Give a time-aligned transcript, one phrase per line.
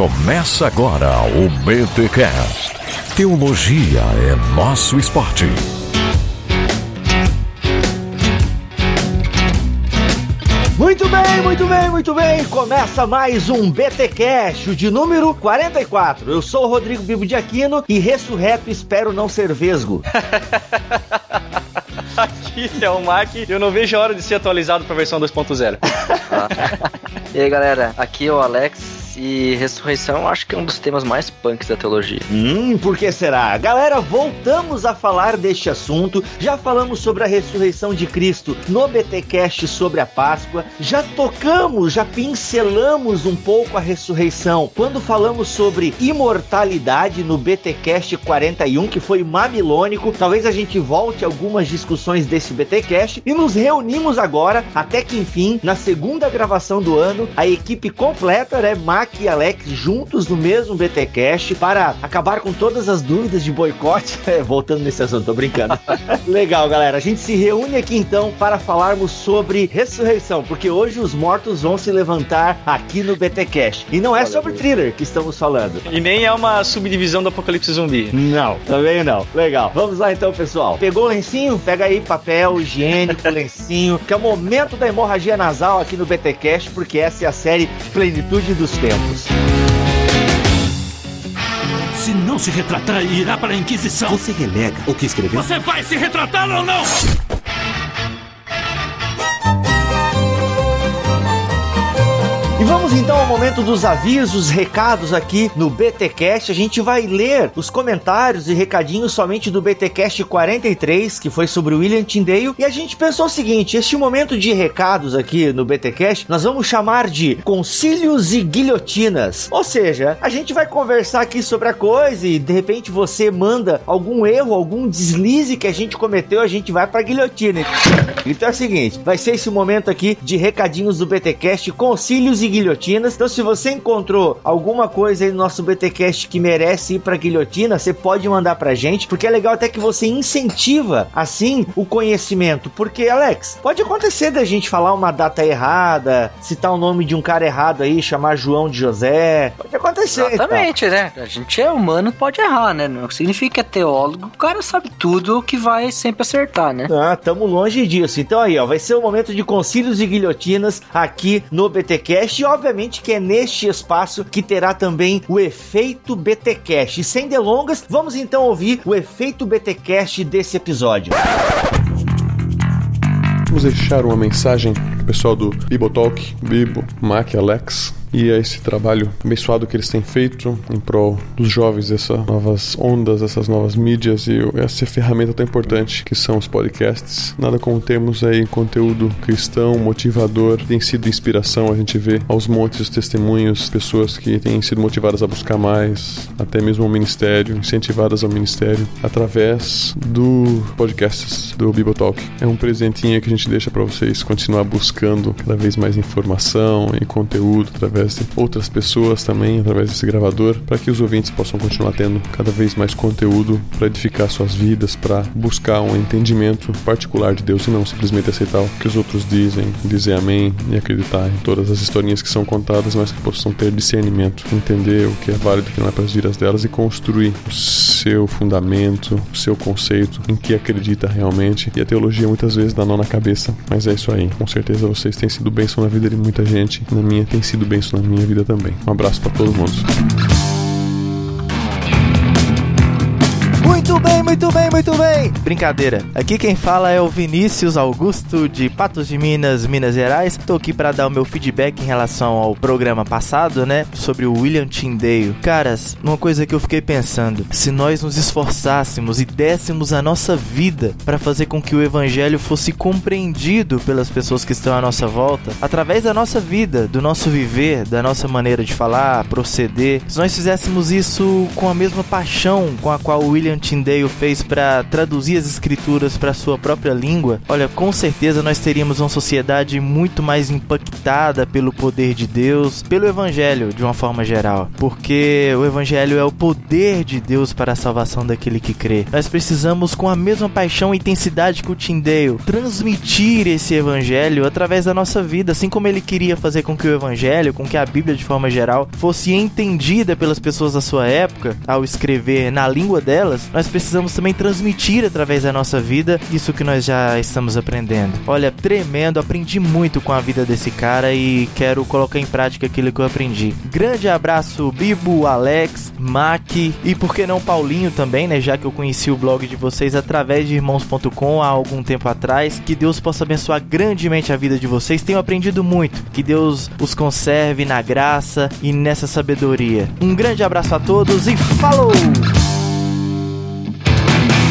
[0.00, 2.74] Começa agora o BTCast.
[3.14, 5.44] Teologia é nosso esporte.
[10.78, 12.44] Muito bem, muito bem, muito bem.
[12.46, 16.30] Começa mais um BTcast, de número 44.
[16.30, 20.02] Eu sou o Rodrigo Bibo de Aquino e ressurreto espero não ser vesgo.
[22.16, 24.96] Aqui é o Mac e eu não vejo a hora de ser atualizado para a
[24.96, 25.76] versão 2.0.
[27.32, 31.04] E aí galera, aqui é o Alex e ressurreição acho que é um dos temas
[31.04, 32.20] mais punks da teologia.
[32.30, 33.56] Hum, por que será?
[33.58, 36.22] Galera, voltamos a falar deste assunto.
[36.38, 40.64] Já falamos sobre a ressurreição de Cristo no BTcast sobre a Páscoa.
[40.78, 48.88] Já tocamos, já pincelamos um pouco a ressurreição quando falamos sobre imortalidade no BTcast 41,
[48.88, 50.12] que foi mamilônico.
[50.12, 55.60] Talvez a gente volte algumas discussões desse BTcast e nos reunimos agora, até que enfim,
[55.62, 58.74] na segunda gravação do ano, a equipe completa, né?
[59.00, 64.18] Mac e Alex juntos no mesmo BTcast para acabar com todas as dúvidas de boicote.
[64.30, 65.76] É, voltando nesse assunto, tô brincando.
[66.28, 66.98] Legal, galera.
[66.98, 71.76] A gente se reúne aqui então para falarmos sobre ressurreição, porque hoje os mortos vão
[71.76, 73.86] se levantar aqui no BTcast.
[73.90, 75.82] E não é sobre thriller que estamos falando.
[75.90, 78.10] E nem é uma subdivisão do Apocalipse Zumbi.
[78.12, 79.26] Não, também não.
[79.34, 79.72] Legal.
[79.74, 80.76] Vamos lá então, pessoal.
[80.78, 81.58] Pegou o lencinho?
[81.58, 86.70] Pega aí papel higiênico, lencinho, que é o momento da hemorragia nasal aqui no BTcast,
[86.70, 88.89] porque essa é a série Plenitude dos Tempos.
[91.94, 94.10] Se não se retratar, irá para a Inquisição.
[94.10, 95.42] Você relega o que escreveu?
[95.42, 96.82] Você vai se retratar ou não?
[102.70, 106.52] Vamos então ao momento dos avisos, recados aqui no BTcast.
[106.52, 111.74] A gente vai ler os comentários e recadinhos somente do BTcast 43, que foi sobre
[111.74, 115.64] o William Tyndale, e a gente pensou o seguinte: este momento de recados aqui no
[115.64, 119.48] BTcast, nós vamos chamar de concílios e guilhotinas.
[119.50, 123.82] Ou seja, a gente vai conversar aqui sobre a coisa e de repente você manda
[123.84, 127.66] algum erro, algum deslize que a gente cometeu, a gente vai pra guilhotina.
[128.24, 132.46] Então é o seguinte, vai ser esse momento aqui de recadinhos do BTcast, concílios e
[132.46, 132.59] guilhotinas.
[132.60, 137.78] Então, se você encontrou alguma coisa aí no nosso BTcast que merece ir pra guilhotina,
[137.78, 142.70] você pode mandar pra gente, porque é legal até que você incentiva assim o conhecimento.
[142.70, 147.22] Porque, Alex, pode acontecer da gente falar uma data errada, citar o nome de um
[147.22, 149.52] cara errado aí, chamar João de José.
[149.56, 150.32] Pode acontecer.
[150.32, 151.12] Exatamente, né?
[151.16, 152.88] A gente é humano, pode errar, né?
[152.88, 156.86] Não significa que é teólogo, o cara sabe tudo que vai sempre acertar, né?
[156.90, 158.20] Ah, tamo longe disso.
[158.20, 162.44] Então aí, ó, vai ser o momento de concílios e guilhotinas aqui no BTcast e
[162.50, 167.00] obviamente que é neste espaço que terá também o efeito BTcast.
[167.00, 171.12] E sem delongas, vamos então ouvir o efeito BTcast desse episódio.
[173.48, 174.74] Vamos deixar uma mensagem
[175.06, 180.58] pessoal do Bibotalk, Bibo, Mac, Alex, e a esse trabalho abençoado que eles têm feito
[180.70, 186.04] em prol dos jovens, essas novas ondas, essas novas mídias e essa ferramenta tão importante
[186.04, 187.34] que são os podcasts.
[187.38, 192.80] Nada como termos aí conteúdo cristão, motivador, tem sido inspiração, a gente vê aos montes
[192.80, 198.24] os testemunhos, pessoas que têm sido motivadas a buscar mais, até mesmo o ministério, incentivadas
[198.24, 202.20] ao ministério, através do podcasts do Bibotalk.
[202.40, 206.90] É um presentinho que a gente deixa para vocês continuar buscando cada vez mais informação
[207.00, 211.58] e conteúdo através de outras pessoas também, através desse gravador, para que os ouvintes possam
[211.58, 217.34] continuar tendo cada vez mais conteúdo para edificar suas vidas, para buscar um entendimento particular
[217.34, 221.28] de Deus e não simplesmente aceitar o que os outros dizem, dizer amém e acreditar
[221.28, 225.30] em todas as historinhas que são contadas, mas que possam ter discernimento, entender o que
[225.30, 228.26] é válido e o que não é para as vidas delas e construir o seu
[228.26, 231.70] fundamento, o seu conceito, em que acredita realmente.
[231.76, 234.30] E a teologia muitas vezes dá nó na cabeça, mas é isso aí.
[234.38, 237.66] Com certeza vocês têm sido bênção na vida de muita gente, na minha tem sido
[237.66, 238.74] bênção na minha vida também.
[238.86, 239.72] Um abraço para todo mundo.
[243.90, 245.32] Muito bem, muito bem, muito bem.
[245.42, 246.04] Brincadeira.
[246.14, 250.36] Aqui quem fala é o Vinícius Augusto de Patos de Minas, Minas Gerais.
[250.36, 254.32] Tô aqui para dar o meu feedback em relação ao programa passado, né, sobre o
[254.32, 255.34] William Tyndale.
[255.42, 260.36] Caras, uma coisa que eu fiquei pensando, se nós nos esforçássemos e dessemos a nossa
[260.36, 265.08] vida para fazer com que o evangelho fosse compreendido pelas pessoas que estão à nossa
[265.08, 270.16] volta, através da nossa vida, do nosso viver, da nossa maneira de falar, proceder, se
[270.16, 274.42] nós fizéssemos isso com a mesma paixão com a qual o William Tyndale Tyndale fez
[274.42, 279.80] para traduzir as escrituras para sua própria língua, olha, com certeza nós teríamos uma sociedade
[279.80, 285.64] muito mais impactada pelo poder de Deus, pelo evangelho de uma forma geral, porque o
[285.64, 289.06] evangelho é o poder de Deus para a salvação daquele que crê.
[289.10, 294.84] Nós precisamos com a mesma paixão e intensidade que o Tyndale transmitir esse evangelho através
[294.84, 297.86] da nossa vida, assim como ele queria fazer com que o evangelho, com que a
[297.86, 303.00] Bíblia de forma geral fosse entendida pelas pessoas da sua época ao escrever na língua
[303.00, 308.12] delas, nós precisamos também transmitir através da nossa vida isso que nós já estamos aprendendo.
[308.26, 312.92] Olha, tremendo, aprendi muito com a vida desse cara e quero colocar em prática aquilo
[312.92, 313.54] que eu aprendi.
[313.70, 318.40] Grande abraço, Bibo, Alex, Mac e por que não Paulinho também, né?
[318.40, 322.60] Já que eu conheci o blog de vocês através de irmãos.com há algum tempo atrás.
[322.64, 325.02] Que Deus possa abençoar grandemente a vida de vocês.
[325.02, 326.02] Tenho aprendido muito.
[326.12, 329.88] Que Deus os conserve na graça e nessa sabedoria.
[330.00, 331.92] Um grande abraço a todos e falou!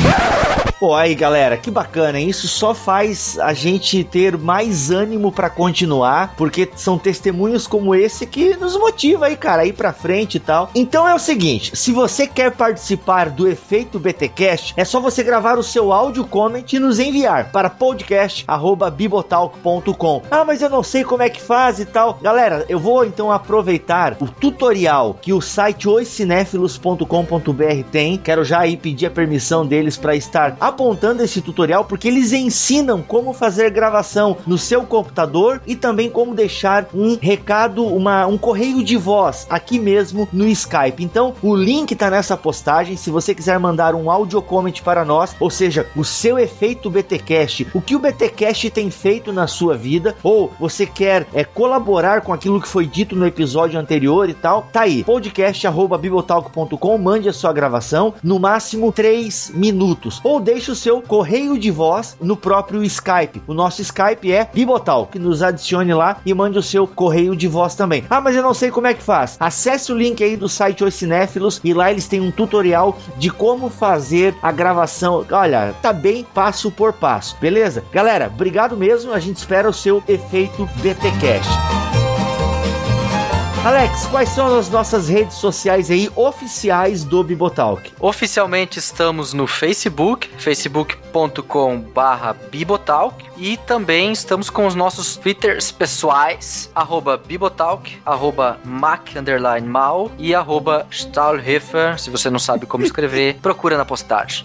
[0.01, 0.38] Ah!
[0.79, 2.29] Pô, aí galera, que bacana, hein?
[2.29, 8.25] Isso só faz a gente ter mais ânimo para continuar, porque são testemunhos como esse
[8.25, 10.69] que nos motiva aí, cara, a ir pra frente e tal.
[10.73, 15.59] Então é o seguinte, se você quer participar do efeito BTcast, é só você gravar
[15.59, 20.21] o seu áudio comment e nos enviar para podcast@bibotalk.com.
[20.31, 22.17] Ah, mas eu não sei como é que faz e tal.
[22.21, 28.17] Galera, eu vou então aproveitar o tutorial que o site oicinéfilos.com.br tem.
[28.17, 33.01] Quero já aí pedir a permissão deles para estar apontando esse tutorial porque eles ensinam
[33.01, 38.83] como fazer gravação no seu computador e também como deixar um recado, uma, um correio
[38.83, 41.03] de voz aqui mesmo no Skype.
[41.03, 42.95] Então, o link tá nessa postagem.
[42.95, 47.67] Se você quiser mandar um audio comment para nós, ou seja, o seu efeito BTcast,
[47.73, 52.33] o que o BTcast tem feito na sua vida, ou você quer é, colaborar com
[52.33, 55.03] aquilo que foi dito no episódio anterior e tal, tá aí.
[55.03, 61.57] podcast@bibotalk.com, mande a sua gravação, no máximo 3 minutos, ou deixe deixe o seu correio
[61.57, 63.41] de voz no próprio Skype.
[63.47, 67.47] O nosso Skype é Bibotal, que nos adicione lá e mande o seu correio de
[67.47, 68.03] voz também.
[68.09, 69.37] Ah, mas eu não sei como é que faz.
[69.39, 73.29] Acesse o link aí do site Os Cinéfilos e lá eles têm um tutorial de
[73.29, 75.25] como fazer a gravação.
[75.31, 77.81] Olha, tá bem passo por passo, beleza?
[77.89, 79.13] Galera, obrigado mesmo.
[79.13, 81.88] A gente espera o seu efeito BTcast.
[83.65, 87.91] Alex, quais são as nossas redes sociais aí oficiais do Bibotalk?
[87.99, 96.69] Oficialmente estamos no Facebook, facebook.com barra Bibotalk e também estamos com os nossos twitters pessoais,
[96.75, 103.37] arroba Bibotalk, arroba Mac underline Mal e arroba Stahlhofer, se você não sabe como escrever,
[103.41, 104.43] procura na postagem.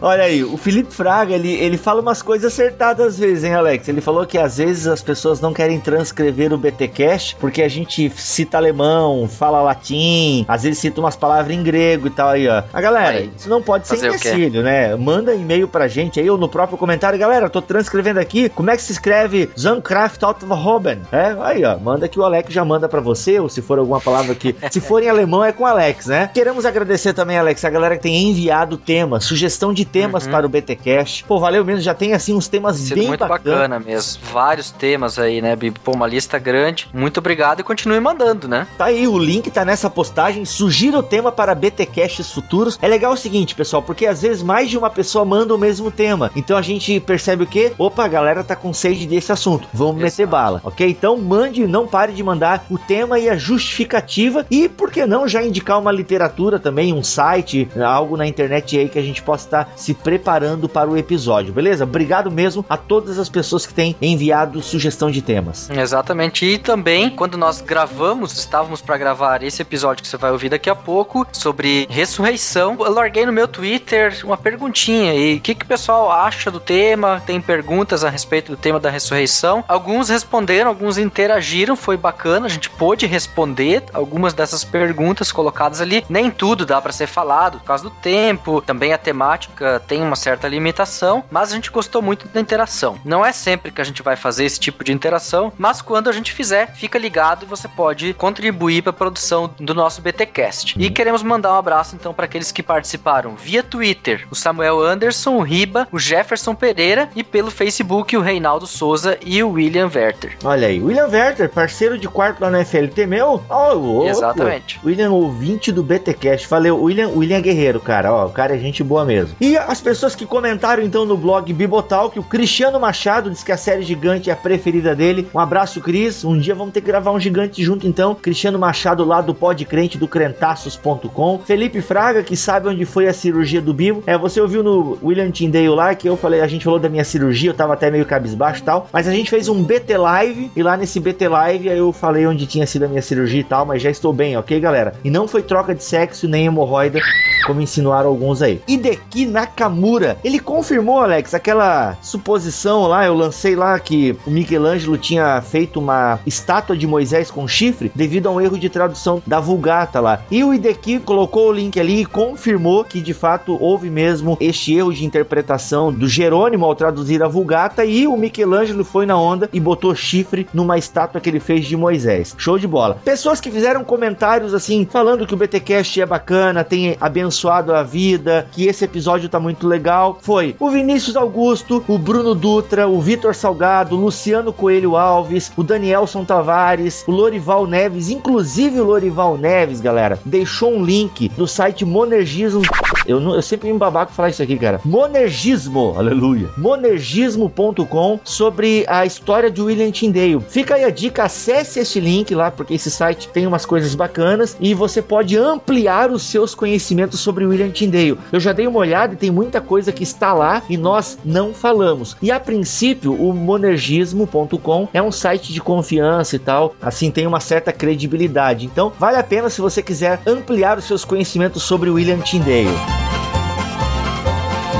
[0.00, 3.88] Olha aí, o Felipe Fraga, ele, ele fala umas coisas acertadas às vezes, hein, Alex?
[3.88, 8.10] Ele falou que às vezes as pessoas não querem transcrever o BTcast porque a gente
[8.16, 12.62] cita alemão, fala latim, às vezes cita umas palavras em grego e tal aí, ó.
[12.72, 14.96] A galera, aí, isso não pode ser empecilho, né?
[14.96, 18.76] Manda e-mail pra gente aí ou no próprio comentário, galera, tô transcrevendo aqui, como é
[18.76, 21.00] que se escreve Zankraft Autoverhoben?
[21.12, 24.00] É, aí, ó, manda que o Alex já manda para você, ou se for alguma
[24.00, 26.30] palavra que, se for em alemão é com Alex, né?
[26.32, 30.30] Queremos agradecer também, Alex, a galera que tem enviado temas, sugestão de temas uhum.
[30.30, 31.24] para o BTcast.
[31.24, 33.56] Pô, valeu mesmo, já tem assim uns temas bem muito bacana.
[33.56, 34.22] bacana mesmo.
[34.32, 35.78] Vários temas aí, né, Bibi?
[35.80, 36.88] Pô, uma lista grande.
[36.92, 38.66] Muito obrigado e continue mandando, né?
[38.78, 40.44] Tá aí, o link tá nessa postagem.
[40.44, 42.78] Sugira o tema para BTcasts futuros.
[42.80, 45.90] É legal o seguinte, pessoal, porque às vezes mais de uma pessoa manda o mesmo
[45.90, 46.30] tema.
[46.36, 47.72] Então a gente percebe o quê?
[47.78, 49.68] Opa, a galera tá com sede desse assunto.
[49.72, 50.22] Vamos Exato.
[50.22, 50.88] meter bala, ok?
[50.88, 54.46] Então mande, não pare de mandar o tema e a justificativa.
[54.50, 58.88] E por que não já indicar uma literatura também, um site, algo na internet aí
[58.88, 61.84] que a gente possa estar se preparando para o episódio, beleza?
[61.84, 65.70] Obrigado mesmo a todas as pessoas que têm enviado sugestão de temas.
[65.70, 66.44] Exatamente.
[66.44, 70.68] E também, quando nós gravamos, estávamos para gravar esse episódio que você vai ouvir daqui
[70.68, 72.76] a pouco sobre ressurreição.
[72.78, 75.36] Eu larguei no meu Twitter uma perguntinha aí.
[75.36, 77.22] O que, que o pessoal acha do tema?
[77.24, 79.64] Tem perguntas a respeito do tema da ressurreição?
[79.66, 86.04] Alguns responderam, alguns interagiram, foi bacana, a gente pôde responder algumas dessas perguntas colocadas ali.
[86.08, 90.16] Nem tudo dá para ser falado por causa do tempo, também a temática tem uma
[90.16, 92.98] certa limitação, mas a gente gostou muito da interação.
[93.04, 96.12] Não é sempre que a gente vai fazer esse tipo de interação, mas quando a
[96.12, 100.74] gente fizer, fica ligado e você pode contribuir para a produção do nosso BTcast.
[100.78, 105.36] E queremos mandar um abraço então para aqueles que participaram via Twitter, o Samuel Anderson,
[105.36, 110.36] o Riba, o Jefferson Pereira e pelo Facebook o Reinaldo Souza e o William Werther.
[110.44, 113.42] Olha aí, William Werther, parceiro de quarto lá no FLT meu.
[113.48, 114.80] Oh, Exatamente.
[114.84, 116.48] William, ouvinte do BTcast.
[116.48, 118.12] Valeu, William, William Guerreiro, cara.
[118.12, 119.36] Ó, o cara é gente boa mesmo.
[119.40, 123.52] E as pessoas que comentaram então no blog Bibotal que o Cristiano Machado diz que
[123.52, 125.28] a série gigante é a preferida dele.
[125.34, 126.24] Um abraço, Cris.
[126.24, 128.14] Um dia vamos ter que gravar um gigante junto então.
[128.14, 133.12] Cristiano Machado lá do Pod Crente do Crentaços.com, Felipe Fraga, que sabe onde foi a
[133.12, 134.02] cirurgia do Bibo.
[134.06, 137.04] É, você ouviu no William Tyndale lá que eu falei, a gente falou da minha
[137.04, 140.50] cirurgia, eu tava até meio cabisbaixo e tal, mas a gente fez um BT Live
[140.54, 143.64] e lá nesse BT Live eu falei onde tinha sido a minha cirurgia e tal,
[143.64, 144.92] mas já estou bem, ok, galera?
[145.02, 147.00] E não foi troca de sexo nem hemorroida,
[147.46, 148.60] como insinuaram alguns aí.
[148.68, 155.40] Hideki Nakamura, ele confirmou, Alex, aquela suposição lá, eu lancei lá que o Michelangelo tinha
[155.40, 160.00] feito uma estátua de Moisés com chifre devido a um erro de tradução da Vulgata
[160.00, 160.20] lá.
[160.30, 164.74] E o Hideki colocou o link ali e confirmou que de fato houve mesmo este
[164.74, 169.48] erro de interpretação do Jerônimo ao traduzir a Vulgata e o Michelangelo foi na onda
[169.52, 172.34] e botou chifre numa estátua que ele fez de Moisés.
[172.36, 172.98] Show de bola.
[173.04, 178.46] Pessoas que fizeram comentários assim, falando que o BTcast é bacana, tem abençoado a vida,
[178.52, 183.34] que esse episódio tá muito legal, foi o Vinícius Augusto, o Bruno Dutra, o Vitor
[183.34, 189.80] Salgado, o Luciano Coelho Alves, o Danielson Tavares, o Lorival Neves, inclusive o Lorival Neves,
[189.80, 192.62] galera, deixou um link do site Monergismo.
[193.10, 194.80] Eu, não, eu sempre me babaco falar isso aqui, cara.
[194.84, 196.48] Monergismo, aleluia.
[196.56, 200.40] Monergismo.com sobre a história de William Tyndale.
[200.48, 204.56] Fica aí a dica, acesse esse link lá, porque esse site tem umas coisas bacanas
[204.60, 208.16] e você pode ampliar os seus conhecimentos sobre William Tyndale.
[208.30, 211.52] Eu já dei uma olhada e tem muita coisa que está lá e nós não
[211.52, 212.16] falamos.
[212.22, 217.40] E a princípio, o monergismo.com é um site de confiança e tal, assim tem uma
[217.40, 218.66] certa credibilidade.
[218.66, 222.99] Então, vale a pena se você quiser ampliar os seus conhecimentos sobre William Tyndale.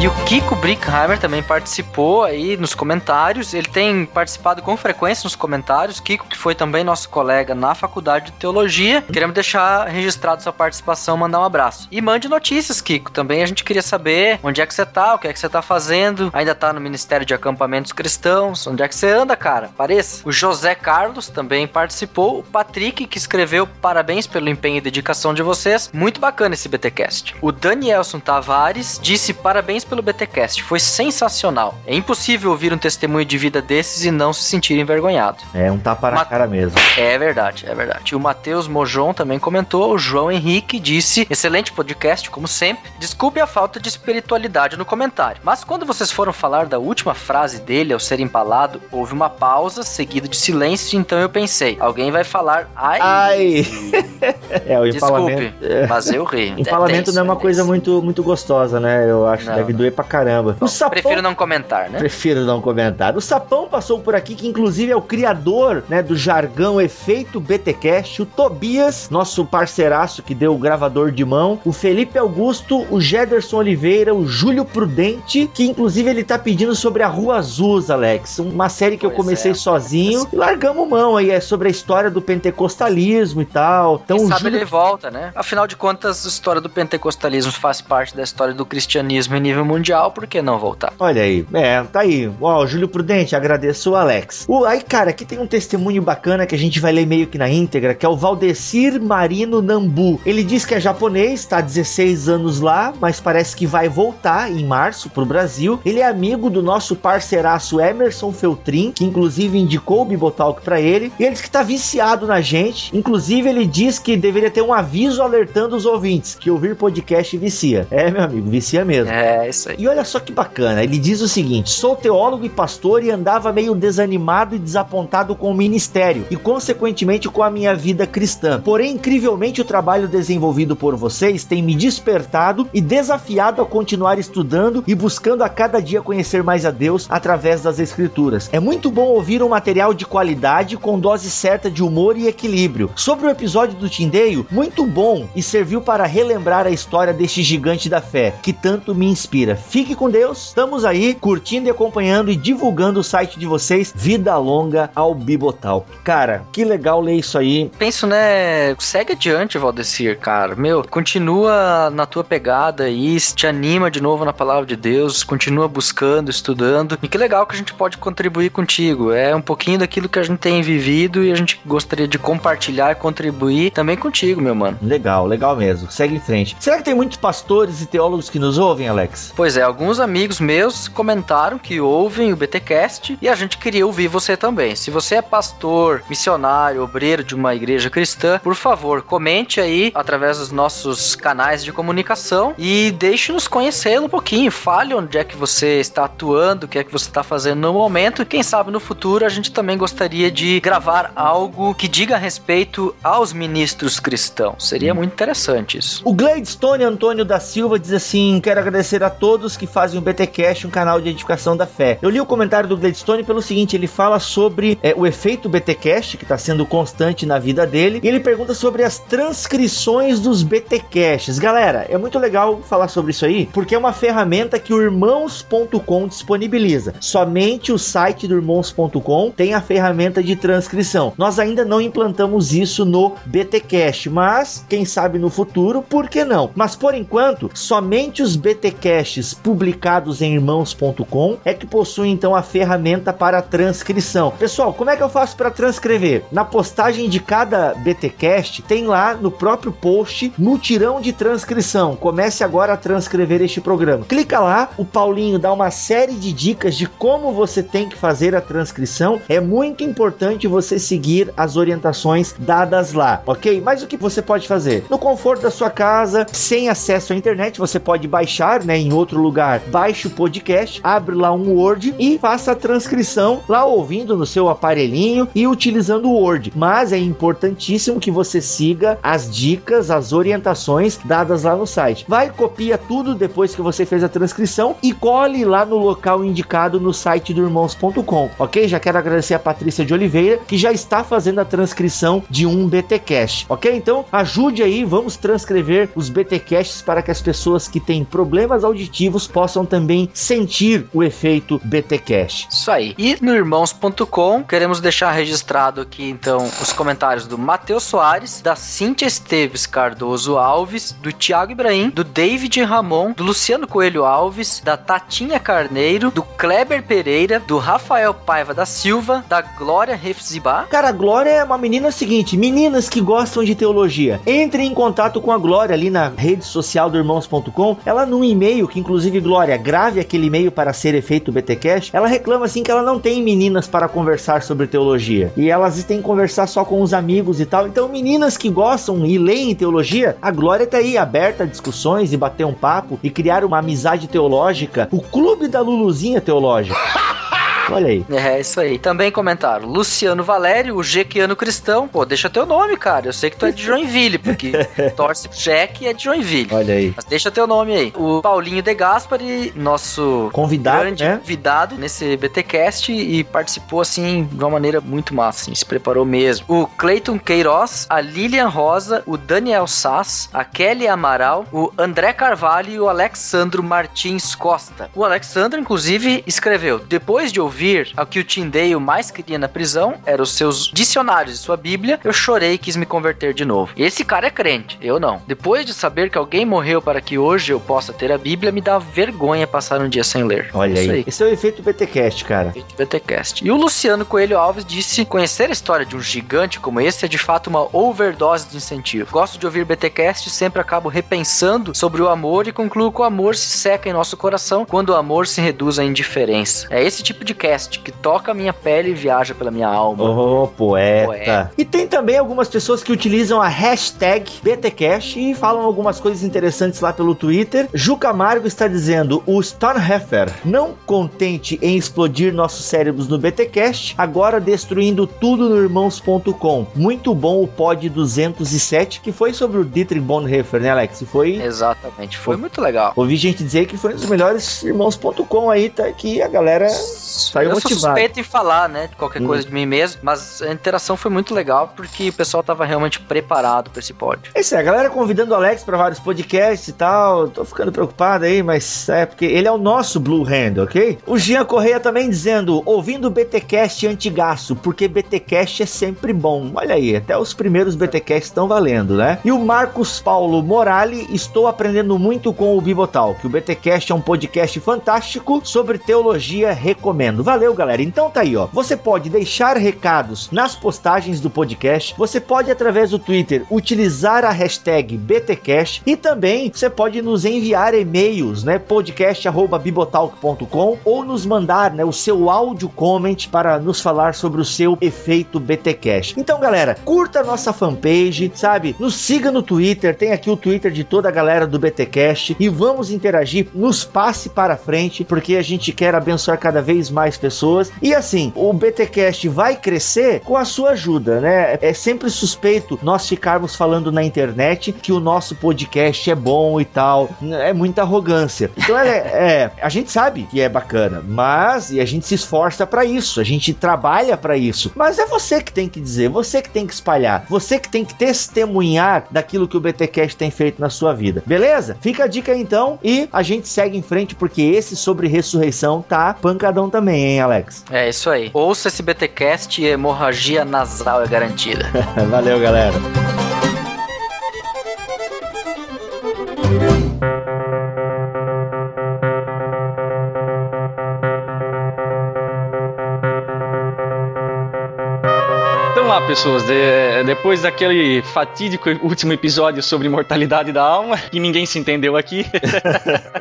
[0.01, 3.53] E o Kiko Brickheimer também participou aí nos comentários.
[3.53, 6.01] Ele tem participado com frequência nos comentários.
[6.01, 9.03] Kiko, que foi também nosso colega na faculdade de teologia.
[9.03, 11.87] Queremos deixar registrado sua participação, mandar um abraço.
[11.91, 13.11] E mande notícias, Kiko.
[13.11, 15.51] Também a gente queria saber onde é que você tá, o que é que você
[15.51, 16.31] tá fazendo.
[16.33, 18.67] Ainda tá no Ministério de Acampamentos Cristãos.
[18.67, 19.69] Onde é que você anda, cara?
[19.77, 20.27] Pareça.
[20.27, 22.39] O José Carlos também participou.
[22.39, 25.91] O Patrick, que escreveu parabéns pelo empenho e dedicação de vocês.
[25.93, 27.37] Muito bacana esse BTcast.
[27.43, 30.63] O Danielson Tavares disse parabéns pelo BTcast.
[30.63, 31.75] Foi sensacional.
[31.87, 35.39] É impossível ouvir um testemunho de vida desses e não se sentir envergonhado.
[35.53, 36.79] É um tapa na Ma- cara mesmo.
[36.97, 38.13] É verdade, é verdade.
[38.13, 39.93] E o Matheus Mojon também comentou.
[39.93, 42.91] O João Henrique disse: excelente podcast, como sempre.
[42.99, 45.41] Desculpe a falta de espiritualidade no comentário.
[45.45, 49.83] Mas quando vocês foram falar da última frase dele ao ser empalado, houve uma pausa
[49.83, 50.99] seguida de silêncio.
[50.99, 52.69] Então eu pensei: alguém vai falar.
[52.77, 52.99] Ai.
[53.01, 53.67] Ai!
[54.67, 55.65] é, o Desculpe, empalamento.
[55.67, 55.87] é.
[55.87, 56.55] mas eu ri.
[56.61, 57.43] Empalamento tenso, não é uma tenso.
[57.43, 59.11] coisa muito, muito gostosa, né?
[59.11, 60.57] Eu acho que Não, deve doer pra caramba.
[60.61, 60.91] O sapão...
[60.91, 61.99] Prefiro não comentar, né?
[61.99, 63.17] Prefiro não comentar.
[63.17, 68.23] O Sapão passou por aqui, que inclusive é o criador né, do jargão Efeito BTcast,
[68.23, 73.59] o Tobias, nosso parceiraço que deu o gravador de mão, o Felipe Augusto, o Jederson
[73.59, 78.69] Oliveira, o Júlio Prudente, que inclusive ele tá pedindo sobre a Rua Azul, Alex, uma
[78.69, 79.55] série que eu Pois comecei é.
[79.55, 84.01] sozinho e largamos mão aí, é sobre a história do pentecostalismo e tal.
[84.05, 85.31] Então Quem o sabe Júlio ele volta, né?
[85.35, 89.65] Afinal de contas, a história do pentecostalismo faz parte da história do cristianismo em nível
[89.71, 90.93] mundial, por que não voltar?
[90.99, 92.31] Olha aí, é, tá aí.
[92.41, 94.45] Ó, Júlio Prudente, agradeço o Alex.
[94.49, 97.39] O, aí, cara, aqui tem um testemunho bacana que a gente vai ler meio que
[97.39, 100.21] na íntegra, que é o Valdecir Marino Nambu.
[100.27, 104.51] Ele diz que é japonês, tá há 16 anos lá, mas parece que vai voltar
[104.51, 105.79] em março pro Brasil.
[105.85, 111.13] Ele é amigo do nosso parceiraço Emerson Feltrin, que inclusive indicou o Bibotalk pra ele.
[111.19, 112.97] E ele diz que tá viciado na gente.
[112.97, 117.87] Inclusive, ele diz que deveria ter um aviso alertando os ouvintes que ouvir podcast vicia.
[117.91, 119.13] É, meu amigo, vicia mesmo.
[119.13, 119.77] É, isso aí.
[119.79, 123.53] E olha só que bacana, ele diz o seguinte: sou teólogo e pastor e andava
[123.53, 128.61] meio desanimado e desapontado com o ministério e, consequentemente, com a minha vida cristã.
[128.61, 134.83] Porém, incrivelmente, o trabalho desenvolvido por vocês tem me despertado e desafiado a continuar estudando
[134.87, 138.49] e buscando a cada dia conhecer mais a Deus através das Escrituras.
[138.53, 142.91] É muito bom ouvir um material de qualidade com dose certa de humor e equilíbrio.
[142.95, 147.89] Sobre o episódio do Tindeio, muito bom e serviu para relembrar a história deste gigante
[147.89, 149.40] da fé, que tanto me inspira.
[149.57, 154.37] Fique com Deus, estamos aí curtindo e acompanhando e divulgando o site de vocês, Vida
[154.37, 155.87] Longa ao Bibotal.
[156.05, 157.71] Cara, que legal ler isso aí.
[157.79, 158.75] Penso, né?
[158.79, 160.55] Segue adiante, Valdecir, cara.
[160.55, 165.69] Meu, continua na tua pegada aí, te anima de novo na palavra de Deus, continua
[165.69, 166.99] buscando, estudando.
[167.03, 169.13] E que legal que a gente pode contribuir contigo.
[169.13, 172.93] É um pouquinho daquilo que a gente tem vivido e a gente gostaria de compartilhar
[172.93, 174.79] e contribuir também contigo, meu mano.
[174.83, 175.91] Legal, legal mesmo.
[175.91, 176.57] Segue em frente.
[176.59, 179.30] Será que tem muitos pastores e teólogos que nos ouvem, Alex?
[179.35, 184.09] Pois é, alguns amigos meus comentaram que ouvem o BTcast e a gente queria ouvir
[184.09, 184.75] você também.
[184.77, 190.39] Se você é pastor, missionário, obreiro de uma igreja cristã, por favor, comente aí através
[190.39, 194.51] dos nossos canais de comunicação e deixe-nos conhecê-lo um pouquinho.
[194.51, 197.73] Fale onde é que você está atuando, o que é que você está fazendo no
[197.73, 198.27] momento.
[198.27, 202.95] Quem sabe no futuro a gente também gostaria de gravar algo que diga a respeito
[203.03, 204.69] aos ministros cristãos.
[204.69, 206.03] Seria muito interessante isso.
[206.05, 210.67] O Gladstone Antônio da Silva diz assim: Quero agradecer a todos que fazem o BTcast,
[210.67, 211.99] um canal de edificação da fé.
[212.01, 216.17] Eu li o comentário do Gladstone pelo seguinte: ele fala sobre é, o efeito BTcast,
[216.17, 221.39] que está sendo constante na vida dele, e ele pergunta sobre as transcrições dos BTcasts.
[221.39, 226.09] Galera, é muito legal falar sobre isso aí, porque é uma ferramenta que o irmãos.com
[226.09, 226.95] disponibiliza.
[227.01, 231.13] Somente o site do irmãos.com tem a ferramenta de transcrição.
[231.19, 236.51] Nós ainda não implantamos isso no BTcast, mas quem sabe no futuro, por que não?
[236.55, 238.37] Mas por enquanto, somente os
[239.43, 244.33] Publicados em irmãos.com é que possuem então a ferramenta para transcrição.
[244.39, 246.23] Pessoal, como é que eu faço para transcrever?
[246.31, 251.97] Na postagem de cada BTcast tem lá no próprio post mutirão de transcrição.
[251.97, 254.05] Comece agora a transcrever este programa.
[254.05, 258.35] Clica lá, o Paulinho dá uma série de dicas de como você tem que fazer
[258.35, 259.21] a transcrição.
[259.29, 263.61] É muito importante você seguir as orientações dadas lá, ok?
[263.61, 264.85] Mas o que você pode fazer?
[264.89, 269.21] No conforto da sua casa, sem acesso à internet, você pode baixar, né, em outro
[269.21, 269.61] lugar.
[269.69, 274.49] Baixe o podcast, abre lá um Word e faça a transcrição lá ouvindo no seu
[274.49, 276.53] aparelhinho e utilizando o Word.
[276.55, 282.05] Mas é importantíssimo que você siga as dicas, as orientações dadas lá no site.
[282.07, 286.79] Vai, copia tudo depois que você fez a transcrição e cole lá no local indicado
[286.79, 288.69] no site do irmãos.com, ok?
[288.69, 292.69] Já quero agradecer a Patrícia de Oliveira que já está fazendo a transcrição de um
[292.69, 293.75] BTcast, ok?
[293.75, 298.90] Então ajude aí, vamos transcrever os BTcasts para que as pessoas que têm problemas auditivos
[299.33, 302.49] possam também sentir o efeito BTcast.
[302.51, 302.95] Isso aí.
[302.99, 309.07] E no irmãos.com, queremos deixar registrado aqui então os comentários do Matheus Soares, da Cíntia
[309.07, 315.39] Esteves Cardoso Alves, do Thiago Ibrahim, do David Ramon, do Luciano Coelho Alves, da Tatinha
[315.39, 320.67] Carneiro, do Kleber Pereira, do Rafael Paiva da Silva, da Glória Refzibá.
[320.71, 325.21] Cara, a Glória é uma menina seguinte, meninas que gostam de teologia, entrem em contato
[325.21, 327.77] com a Glória ali na rede social do irmãos.com.
[327.85, 332.47] Ela num e-mail que inclusive Glória grave aquele e-mail para ser efeito BTcast, ela reclama
[332.47, 335.33] assim que ela não tem meninas para conversar sobre teologia.
[335.37, 337.67] E elas têm que conversar só com os amigos e tal.
[337.67, 342.17] Então, meninas que gostam e leem teologia, a Glória tá aí aberta a discussões e
[342.17, 346.77] bater um papo e criar uma amizade teológica, o clube da Luluzinha teológica.
[347.75, 348.05] Olha aí.
[348.11, 348.79] É, isso aí.
[348.79, 349.69] Também comentaram.
[349.69, 351.89] Luciano Valério, o Jequiano Cristão.
[351.89, 353.07] Pô, deixa teu nome, cara.
[353.07, 354.53] Eu sei que tu é de Joinville, porque
[354.97, 356.49] torce pro Jeque é de Joinville.
[356.53, 356.93] Olha aí.
[356.95, 357.93] Mas deixa teu nome aí.
[357.97, 361.17] O Paulinho De Gaspari, nosso Convidado, grande né?
[361.19, 366.45] convidado nesse BTcast e participou assim de uma maneira muito massa, assim, se preparou mesmo.
[366.49, 372.73] O Cleiton Queiroz, a Lilian Rosa, o Daniel Sass, a Kelly Amaral, o André Carvalho
[372.73, 374.91] e o Alexandro Martins Costa.
[374.95, 377.60] O Alexandro, inclusive, escreveu: depois de ouvir
[377.97, 382.01] o que o Tyndale mais queria na prisão eram os seus dicionários e sua Bíblia,
[382.03, 383.73] eu chorei e quis me converter de novo.
[383.77, 385.21] Esse cara é crente, eu não.
[385.27, 388.61] Depois de saber que alguém morreu para que hoje eu possa ter a Bíblia, me
[388.61, 390.51] dá vergonha passar um dia sem ler.
[390.55, 391.05] Olha Isso aí.
[391.07, 392.53] Esse é o efeito BTcast, cara.
[392.53, 393.45] Feito BTcast.
[393.45, 397.09] E o Luciano Coelho Alves disse: conhecer a história de um gigante como esse é
[397.09, 399.11] de fato uma overdose de incentivo.
[399.11, 403.05] Gosto de ouvir BTcast e sempre acabo repensando sobre o amor e concluo que o
[403.05, 406.67] amor se seca em nosso coração quando o amor se reduz à indiferença.
[406.71, 410.05] É esse tipo de cast que toca a minha pele e viaja pela minha alma.
[410.05, 411.07] Oh, poeta.
[411.07, 411.53] Poeta.
[411.57, 416.81] E tem também algumas pessoas que utilizam a hashtag BTCast e falam algumas coisas interessantes
[416.83, 417.67] lá pelo Twitter.
[417.73, 424.39] Ju Camargo está dizendo: o Stormheffer, não contente em explodir nossos cérebros no BTCast, agora
[424.39, 426.67] destruindo tudo no irmãos.com.
[426.75, 431.05] Muito bom o pod 207, que foi sobre o Dietrich Bonhoeffer, né, Alex?
[431.11, 431.37] Foi.
[431.37, 432.93] Exatamente, foi muito legal.
[432.95, 435.91] Ouvi gente dizer que foi um dos melhores irmãos.com aí, tá?
[435.93, 436.69] Que a galera
[437.31, 437.95] saiu eu sou motivada.
[437.95, 439.27] suspeito em falar, né, de qualquer Hum.
[439.27, 443.01] coisa de mim mesmo, mas a interação foi muito legal porque o pessoal tava realmente
[443.01, 444.33] preparado pra esse pódio.
[444.35, 447.29] É isso aí, a galera convidando o Alex pra vários podcasts e tal.
[447.29, 450.99] Tô ficando preocupado aí, mas é porque ele é o nosso Blue Hand, ok?
[451.07, 456.51] O Jean Correia também dizendo: ouvindo o BTcast antigaço, porque BTcast é sempre bom.
[456.55, 459.19] Olha aí, até os primeiros BTcasts estão valendo, né?
[459.25, 463.95] E o Marcos Paulo Morali, estou aprendendo muito com o Bibotal, que o BTcast é
[463.95, 467.20] um podcast fantástico sobre teologia, recomendo.
[467.23, 467.83] Valeu, galera.
[467.83, 468.47] Então tá aí, ó.
[468.53, 471.95] Você pode deixar recados nas postagens do podcast.
[471.97, 477.75] Você pode, através do Twitter, utilizar a hashtag BTcast e também você pode nos enviar
[477.75, 478.59] e-mails, né?
[478.59, 484.79] podcast@bibotalk.com ou nos mandar, né, o seu áudio comment para nos falar sobre o seu
[484.81, 486.15] efeito BTcast.
[486.19, 488.75] Então, galera, curta a nossa fanpage, sabe?
[488.79, 492.49] Nos siga no Twitter, tem aqui o Twitter de toda a galera do BTcast e
[492.49, 497.71] vamos interagir, nos passe para frente, porque a gente quer abençoar cada vez mais pessoas.
[497.83, 501.59] E assim, o BTcast vai crescer com a sua ajuda, né?
[501.61, 506.65] É sempre suspeito nós ficarmos falando na internet que o nosso podcast é bom e
[506.65, 507.11] tal.
[507.23, 508.51] É muita arrogância.
[508.57, 512.67] Então é, é a gente sabe que é bacana, mas e a gente se esforça
[512.67, 514.73] para isso, a gente trabalha para isso.
[514.75, 517.85] Mas é você que tem que dizer, você que tem que espalhar, você que tem
[517.85, 521.23] que testemunhar daquilo que o BTcast tem feito na sua vida.
[521.27, 521.77] Beleza?
[521.81, 526.15] Fica a dica então e a gente segue em frente porque esse sobre ressurreição tá
[526.15, 527.65] pancadão também, hein, Alex?
[527.71, 528.31] É isso aí.
[528.33, 531.67] Ouça esse BTcast e hemorragia nasal é garantida.
[532.11, 532.75] Valeu, galera.
[545.73, 551.47] Então lá, pessoas, de- depois daquele fatídico último episódio sobre imortalidade da alma, que ninguém
[551.47, 552.27] se entendeu aqui.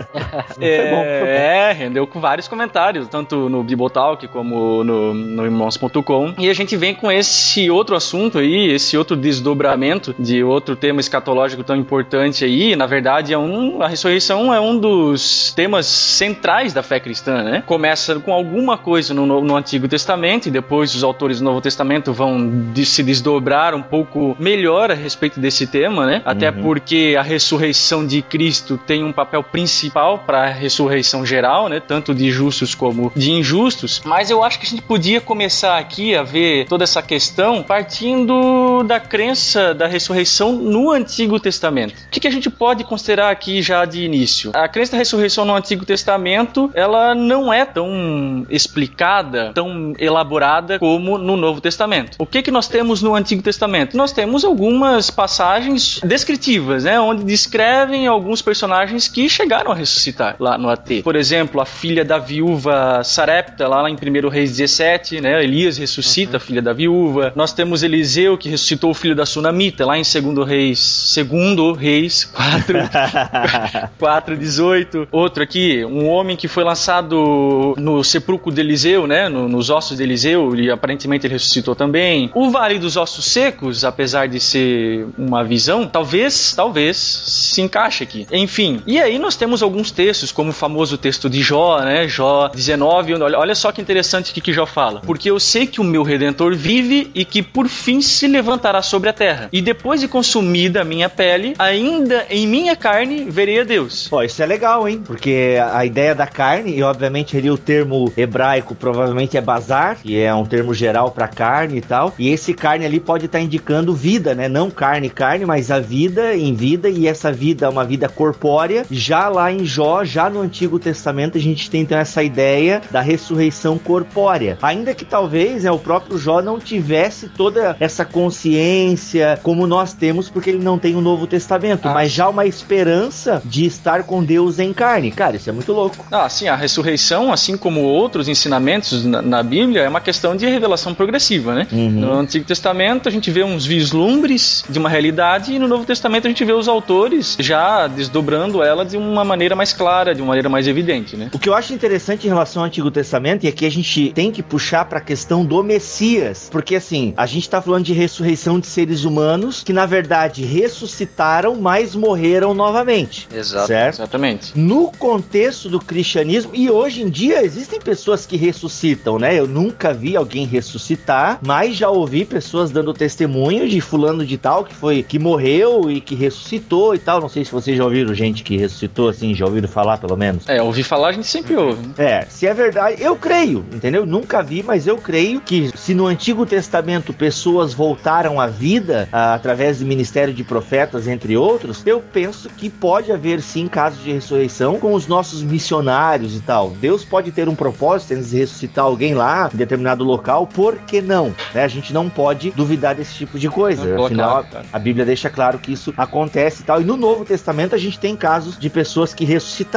[0.60, 1.26] é, bom, foi bom.
[1.26, 6.34] é, rendeu com vários comentários, tanto no Bibotalk como no, no irmãos.com.
[6.38, 11.00] E a gente vem com esse outro assunto aí, esse outro desdobramento de outro tema
[11.00, 12.76] escatológico tão importante aí.
[12.76, 17.64] Na verdade, é um, a ressurreição é um dos temas centrais da fé cristã, né?
[17.66, 22.14] Começa com alguma coisa no, no- Antigo Testamento e depois os autores do Novo Testamento
[22.14, 26.22] vão de- se desdobrar um pouco melhor a respeito desse tema, né?
[26.26, 31.80] Até porque a ressurreição de Cristo tem um papel principal para a ressurreição geral, né?
[31.80, 34.02] Tanto de justos como de injustos.
[34.06, 38.84] Mas eu acho que a gente podia começar aqui a ver toda essa questão partindo
[38.84, 41.94] da crença da ressurreição no Antigo Testamento.
[42.08, 44.52] O que, que a gente pode considerar aqui já de início?
[44.54, 51.18] A crença da ressurreição no Antigo Testamento, ela não é tão explicada, tão elaborada como
[51.18, 52.16] no Novo Testamento.
[52.18, 53.98] O que que nós temos no Antigo Testamento?
[53.98, 60.58] Nós temos algumas passagens descritivas, né, onde descrevem alguns personagens que chegaram a ressuscitar lá
[60.58, 61.02] no AT.
[61.04, 66.38] Por exemplo, a filha da viúva Sarepta, lá em 1 Reis 17, né, Elias ressuscita
[66.38, 67.32] a filha da viúva.
[67.36, 72.26] Nós temos Eliseu que ressuscitou o filho da Sunamita, lá em 2 Reis, 2 Reis
[72.26, 72.78] 4,
[74.00, 75.08] 4:18.
[75.12, 79.98] Outro aqui, um homem que foi lançado no sepulcro de Eliseu, né, no- nos ossos
[79.98, 82.30] de Eliseu, e aparentemente ele ressuscitou também.
[82.34, 88.28] O Vale dos Ossos Secos, apesar de ser uma visão, talvez, talvez se encaixe aqui.
[88.32, 92.48] Enfim, e aí nós temos alguns textos, como o famoso texto de Jó, né, Jó
[92.48, 95.02] 19, olha, olha só que interessante o que, que Jó fala.
[95.02, 99.10] Porque eu sei que o meu Redentor vive e que por fim se levantará sobre
[99.10, 99.50] a terra.
[99.52, 104.08] E depois de consumida a minha pele, ainda em minha carne verei a Deus.
[104.08, 105.02] Pô, isso é legal, hein?
[105.06, 110.20] Porque a ideia da carne, e obviamente ali o termo hebraico provavelmente é bazar, que
[110.20, 112.14] é um termo geral pra carne e tal.
[112.18, 114.48] E esse carne ali pode estar indicando vida, né?
[114.48, 118.86] Não carne, carne, mas a vida em vida, e essa vida é uma vida corpórea.
[118.90, 123.02] Já lá em Jó, já no Antigo Testamento, a gente tem então essa ideia da
[123.02, 124.58] ressurreição corpórea.
[124.62, 130.30] Ainda que talvez né, o próprio Jó não tivesse toda essa consciência como nós temos,
[130.30, 131.94] porque ele não tem o Novo Testamento, Ah.
[131.94, 135.12] mas já uma esperança de estar com Deus em carne.
[135.12, 136.06] Cara, isso é muito louco.
[136.12, 140.46] Ah, sim, a ressurreição, assim como outros ensinamentos na, na Bíblia, é uma questão de
[140.46, 141.68] revelação progressiva, né?
[141.72, 141.90] Uhum.
[141.92, 146.26] No Antigo Testamento a gente vê uns vislumbres de uma realidade e no Novo Testamento
[146.26, 150.30] a gente vê os autores já desdobrando ela de uma maneira mais clara, de uma
[150.30, 151.30] maneira mais evidente, né?
[151.34, 154.32] O que eu acho interessante em relação ao Antigo Testamento, e aqui a gente tem
[154.32, 158.60] que puxar para a questão do Messias, porque assim, a gente tá falando de ressurreição
[158.60, 163.28] de seres humanos que na verdade ressuscitaram, mas morreram novamente.
[163.34, 163.68] Exato.
[163.68, 163.96] Certo?
[163.96, 164.58] Exatamente.
[164.58, 169.38] No contexto do cristianismo, e hoje em dia existem pessoas que ressuscitam, né?
[169.38, 174.64] Eu nunca vi alguém ressuscitar, mas já ouvi pessoas dando testemunho de fulano de tal
[174.64, 177.20] que foi que morreu e que ressuscitou e tal.
[177.20, 180.48] Não sei se vocês já ouviram gente que ressuscitou assim, já ouviram falar pelo menos.
[180.48, 181.88] É, ouvir falar a gente sempre ouve.
[181.88, 181.94] né?
[181.98, 184.06] É, se é verdade, eu creio, entendeu?
[184.06, 189.34] Nunca vi, mas eu creio que se no Antigo Testamento pessoas voltaram à vida ah,
[189.34, 194.12] através do ministério de profetas, entre outros, eu penso que pode haver sim casos de
[194.12, 196.72] ressurreição com os nossos missionários e tal.
[196.72, 201.34] Deus pode ter um propósito em ressuscitar alguém lá em determinado local, por que não?
[201.54, 201.64] Né?
[201.64, 203.86] A gente não pode duvidar desse tipo de coisa.
[203.86, 204.66] Não, Afinal, claro.
[204.72, 206.82] a Bíblia deixa claro que isso acontece e tal.
[206.82, 209.69] E no Novo Testamento a gente tem casos de pessoas que ressuscitaram.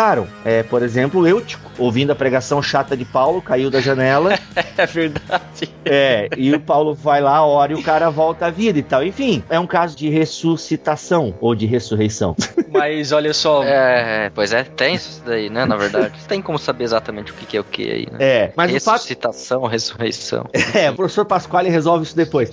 [0.44, 4.38] É, por exemplo, Eutico, ouvindo a pregação chata de Paulo, caiu da janela.
[4.76, 5.68] É verdade.
[5.84, 9.04] É, e o Paulo vai lá, ora e o cara volta à vida e tal.
[9.04, 12.34] Enfim, é um caso de ressuscitação ou de ressurreição.
[12.72, 15.66] Mas olha só, É, pois é, tem isso daí, né?
[15.66, 18.18] Na verdade, tem como saber exatamente o que é o que aí, né?
[18.18, 20.46] É, mas o fato Ressuscitação, ressurreição.
[20.74, 22.50] É, o professor Pasquale resolve isso depois.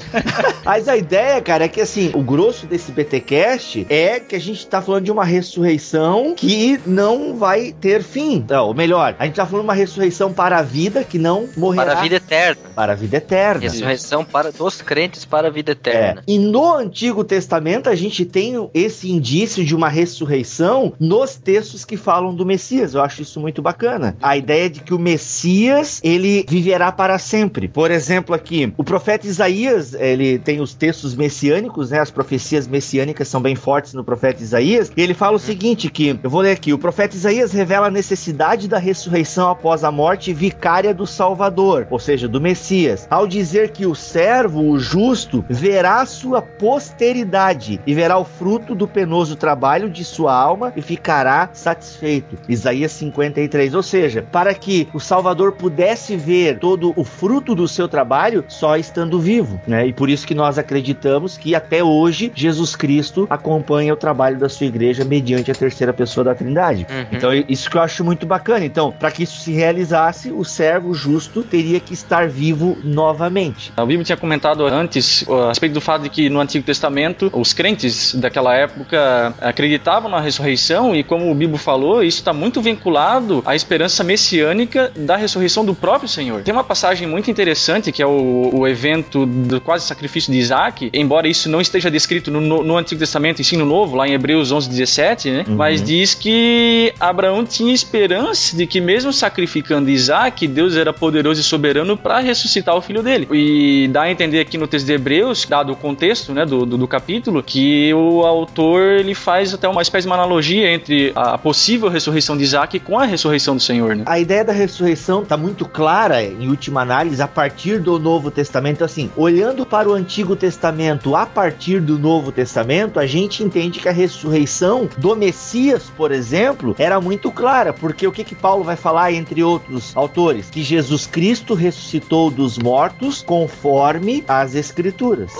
[0.66, 4.68] Mas a ideia, cara, é que assim, o grosso desse BTcast é que a gente
[4.68, 8.46] tá falando de uma ressurreição que não vai ter fim.
[8.50, 11.48] Não, ou melhor, a gente tá falando de uma ressurreição para a vida que não
[11.58, 11.86] morrerá.
[11.92, 12.62] Para a vida eterna.
[12.76, 13.62] Para a vida eterna.
[13.62, 15.74] Ressurreição para dos crentes para a vida É.
[15.74, 16.24] eterna.
[16.28, 21.98] E no Antigo Testamento a gente tem esse indício de uma ressurreição nos textos que
[21.98, 22.94] falam do Messias.
[22.94, 24.16] Eu acho isso muito bacana.
[24.22, 27.68] A ideia de que o Messias ele viverá para sempre.
[27.68, 32.00] Por exemplo, aqui o profeta Isaías ele tem os textos messiânicos, né?
[32.00, 34.92] As profecias messiânicas são bem fortes no profeta Isaías.
[34.96, 36.74] E ele fala o seguinte que eu vou ler aqui.
[36.74, 42.00] O profeta Isaías revela a necessidade da ressurreição após a morte vicária do Salvador, ou
[42.00, 48.18] seja, do Messias, ao dizer que o servo, o justo, verá sua posteridade e verá
[48.18, 52.38] o fruto do penoso trabalho de sua alma e ficará satisfeito.
[52.48, 53.74] Isaías 53.
[53.74, 58.78] Ou seja, para que o Salvador pudesse ver todo o fruto do seu trabalho só
[58.78, 59.86] estando vivo, né?
[59.86, 64.48] E por isso que nós acreditamos que até hoje Jesus Cristo acompanha o trabalho da
[64.48, 66.88] sua igreja mediante a terceira pessoa da Trindade.
[66.90, 67.09] Uhum.
[67.12, 68.66] Então, isso que eu acho muito bacana.
[68.66, 73.72] Então, para que isso se realizasse, o servo justo teria que estar vivo novamente.
[73.76, 77.54] A Bíblia tinha comentado antes a respeito do fato de que no Antigo Testamento os
[77.54, 83.42] crentes daquela época acreditavam na ressurreição e como o Bíblia falou, isso está muito vinculado
[83.46, 86.42] à esperança messiânica da ressurreição do próprio Senhor.
[86.44, 90.90] Tem uma passagem muito interessante que é o, o evento do quase sacrifício de Isaac,
[90.94, 94.08] embora isso não esteja descrito no, no- no Antigo Testamento, e sim no Novo, lá
[94.08, 95.46] em Hebreus 11, 17, né?
[95.48, 95.56] Uhum.
[95.56, 101.44] Mas diz que Abraão tinha esperança de que mesmo sacrificando Isaac, Deus era poderoso e
[101.44, 103.28] soberano para ressuscitar o filho dele.
[103.32, 106.78] E dá a entender aqui no texto de Hebreus, dado o contexto né, do, do,
[106.78, 111.38] do capítulo, que o autor ele faz até uma espécie de uma analogia entre a
[111.38, 113.96] possível ressurreição de Isaac com a ressurreição do Senhor.
[113.96, 114.04] Né?
[114.06, 118.84] A ideia da ressurreição está muito clara, em última análise, a partir do Novo Testamento.
[118.84, 123.88] Assim, olhando para o Antigo Testamento a partir do Novo Testamento, a gente entende que
[123.88, 128.78] a ressurreição do Messias, por exemplo, era muito clara, porque o que, que Paulo vai
[128.78, 130.50] falar, entre outros autores?
[130.50, 135.34] Que Jesus Cristo ressuscitou dos mortos conforme as Escrituras.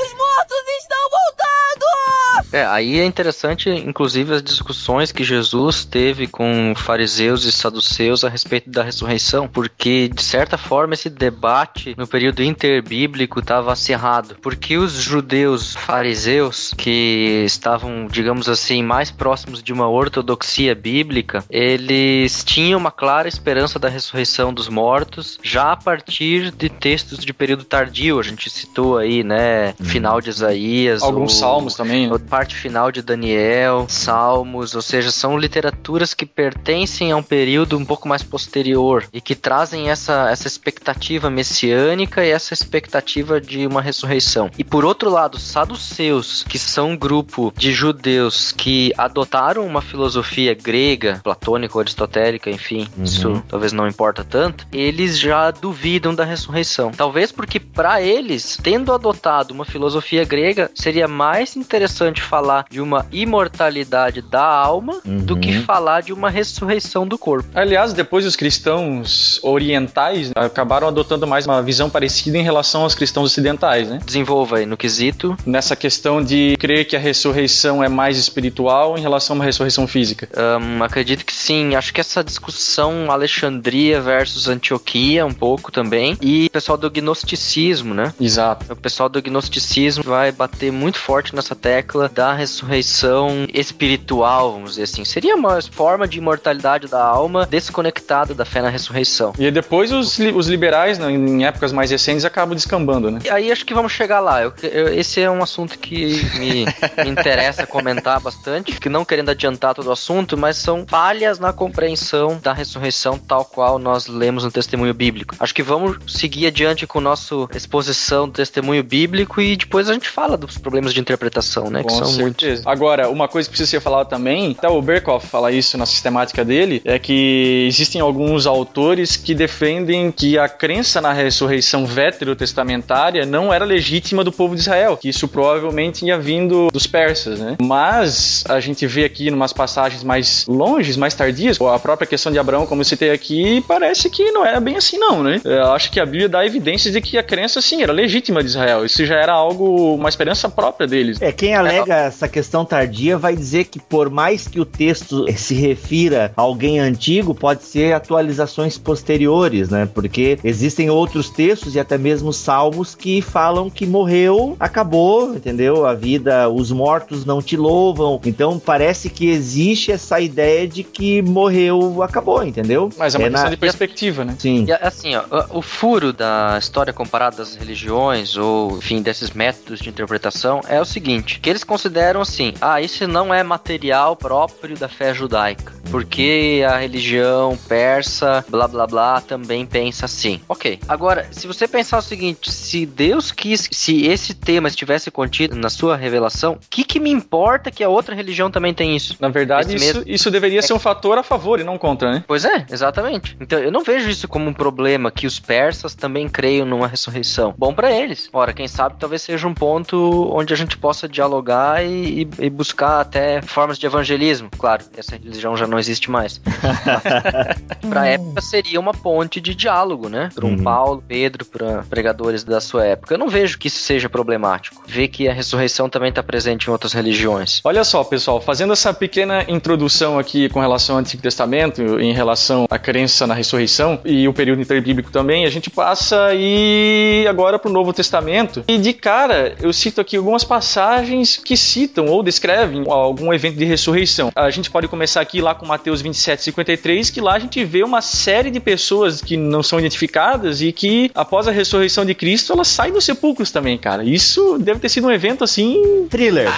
[2.52, 8.30] É, aí é interessante, inclusive, as discussões que Jesus teve com fariseus e saduceus a
[8.30, 14.78] respeito da ressurreição, porque, de certa forma, esse debate no período interbíblico estava acirrado, porque
[14.78, 22.80] os judeus fariseus, que estavam, digamos assim, mais próximos de uma ortodoxia bíblica, eles tinham
[22.80, 28.20] uma clara esperança da ressurreição dos mortos, já a partir de textos de período tardio,
[28.20, 32.08] a gente citou aí, né, final de Isaías, Alguns o- salmos também.
[32.08, 32.18] né?
[32.30, 37.84] Parte final de Daniel, Salmos, ou seja, são literaturas que pertencem a um período um
[37.84, 43.82] pouco mais posterior e que trazem essa, essa expectativa messiânica e essa expectativa de uma
[43.82, 44.52] ressurreição.
[44.58, 49.82] E por outro lado, os saduceus, que são um grupo de judeus que adotaram uma
[49.82, 56.24] filosofia grega, platônica ou aristotélica, enfim, isso talvez não importa tanto, eles já duvidam da
[56.24, 56.92] ressurreição.
[56.92, 63.06] Talvez porque para eles, tendo adotado uma filosofia grega, seria mais interessante falar de uma
[63.12, 65.64] imortalidade da alma do que Uhum.
[65.64, 67.50] falar de uma ressurreição do corpo.
[67.56, 73.32] Aliás, depois os cristãos orientais acabaram adotando mais uma visão parecida em relação aos cristãos
[73.32, 74.00] ocidentais, né?
[74.06, 75.36] Desenvolva aí no quesito.
[75.46, 79.88] Nessa questão de crer que a ressurreição é mais espiritual em relação a uma ressurreição
[79.88, 80.30] física.
[80.62, 81.76] Hum, acredito que sim.
[81.76, 86.18] Acho que essa discussão Alexandria versus Antioquia um pouco também.
[86.22, 88.14] E o pessoal do gnosticismo, né?
[88.20, 88.72] Exato.
[88.72, 94.84] O pessoal do gnosticismo vai bater muito forte nessa tecla da ressurreição espiritual, vamos dizer
[94.84, 95.04] assim.
[95.04, 99.34] Seria uma forma de imortalidade da alma desconectada da fé na ressurreição.
[99.38, 103.20] E depois os, li- os liberais, né, em épocas mais recentes, acabam descambando, né?
[103.26, 104.42] E aí acho que vamos chegar lá.
[104.42, 109.30] Eu- eu- esse é um assunto que me, me interessa comentar bastante, que não querendo
[109.30, 114.44] adiantar todo o assunto, mas são falhas na compreensão da ressurreição tal qual nós lemos
[114.44, 115.36] no testemunho bíblico.
[115.40, 120.10] Acho que vamos seguir adiante com nossa exposição do testemunho bíblico e depois a gente
[120.10, 121.82] fala dos problemas de interpretação, né?
[121.90, 122.42] Que Com são muito.
[122.42, 122.64] certeza.
[122.66, 126.46] Agora, uma coisa que precisa ser falada também, até o Berkoff fala isso na sistemática
[126.46, 133.54] dele, é que existem alguns autores que defendem que a crença na ressurreição veterotestamentária não
[133.54, 137.56] era legítima do povo de Israel, que isso provavelmente tinha vindo dos persas, né?
[137.62, 142.32] Mas a gente vê aqui em umas passagens mais longes, mais tardias, a própria questão
[142.32, 145.42] de Abraão, como eu citei aqui, parece que não era bem assim não, né?
[145.44, 148.50] Eu acho que a Bíblia dá evidências de que a crença, sim, era legítima de
[148.50, 148.86] Israel.
[148.86, 151.22] Isso já era algo, uma esperança própria deles.
[151.22, 155.54] É, quem alega essa questão tardia vai dizer que por mais que o texto se
[155.54, 159.88] refira a alguém antigo, pode ser atualizações posteriores, né?
[159.94, 165.86] Porque existem outros textos e até mesmo salmos que falam que morreu, acabou, entendeu?
[165.86, 168.20] A vida, os mortos não te louvam.
[168.26, 172.90] Então parece que existe essa ideia de que morreu, acabou, entendeu?
[172.98, 174.36] Mas é uma É questão na- de perspectiva, né?
[174.38, 174.66] Sim.
[174.68, 179.90] E assim, ó, o furo da história comparada das religiões, ou enfim, desses métodos de
[179.90, 184.90] interpretação, é o seguinte: que eles consideram assim, ah, isso não é material próprio da
[184.90, 185.72] fé judaica.
[185.92, 190.40] Porque a religião persa, blá blá blá, também pensa assim.
[190.50, 190.80] Ok.
[190.88, 195.70] Agora, se você pensar o seguinte, se Deus quis, se esse tema estivesse contido na
[195.70, 199.16] sua revelação, o que, que me importa que a outra religião também tem isso?
[199.20, 202.24] Na verdade, isso, mesmo- isso deveria ser um fator a favor e não contra, né?
[202.28, 203.38] Pois é, exatamente.
[203.40, 207.54] Então eu não vejo isso como um problema que os persas também creiam numa ressurreição.
[207.58, 208.30] Bom pra eles.
[208.34, 212.50] Ora, quem sabe talvez seja um ponto onde a gente possa dialogar e, e- e
[212.50, 214.50] buscar até formas de evangelismo.
[214.58, 216.40] Claro, essa religião já não existe mais.
[217.90, 220.30] pra época seria uma ponte de diálogo, né?
[220.34, 220.64] Para um Uhum.
[220.64, 223.14] Paulo, Pedro, para pregadores da sua época.
[223.14, 224.82] Eu não vejo que isso seja problemático.
[224.88, 227.62] Ver que a ressurreição também está presente em outras religiões.
[227.64, 232.66] Olha só, pessoal, fazendo essa pequena introdução aqui com relação ao Antigo Testamento, em relação
[232.70, 237.70] à crença na ressurreição e o período interbíblico também, a gente passa aí agora para
[237.70, 238.64] o Novo Testamento.
[238.68, 243.66] E de cara, eu cito aqui algumas passagens que citam ou descrevem algum evento de
[243.66, 244.32] ressurreição.
[244.36, 247.84] A gente pode começar aqui lá com Mateus 27, 53, que lá a gente vê
[247.84, 252.54] uma série de pessoas que não são identificadas e que, após a ressurreição de Cristo,
[252.54, 254.04] elas saem dos sepulcros também, cara.
[254.04, 256.52] Isso deve ter sido um evento assim Thriller.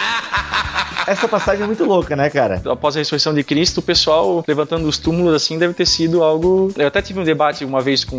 [1.07, 2.61] Essa passagem é muito louca, né, cara?
[2.65, 6.71] após a ressurreição de Cristo, o pessoal levantando os túmulos assim deve ter sido algo.
[6.77, 8.17] Eu até tive um debate uma vez com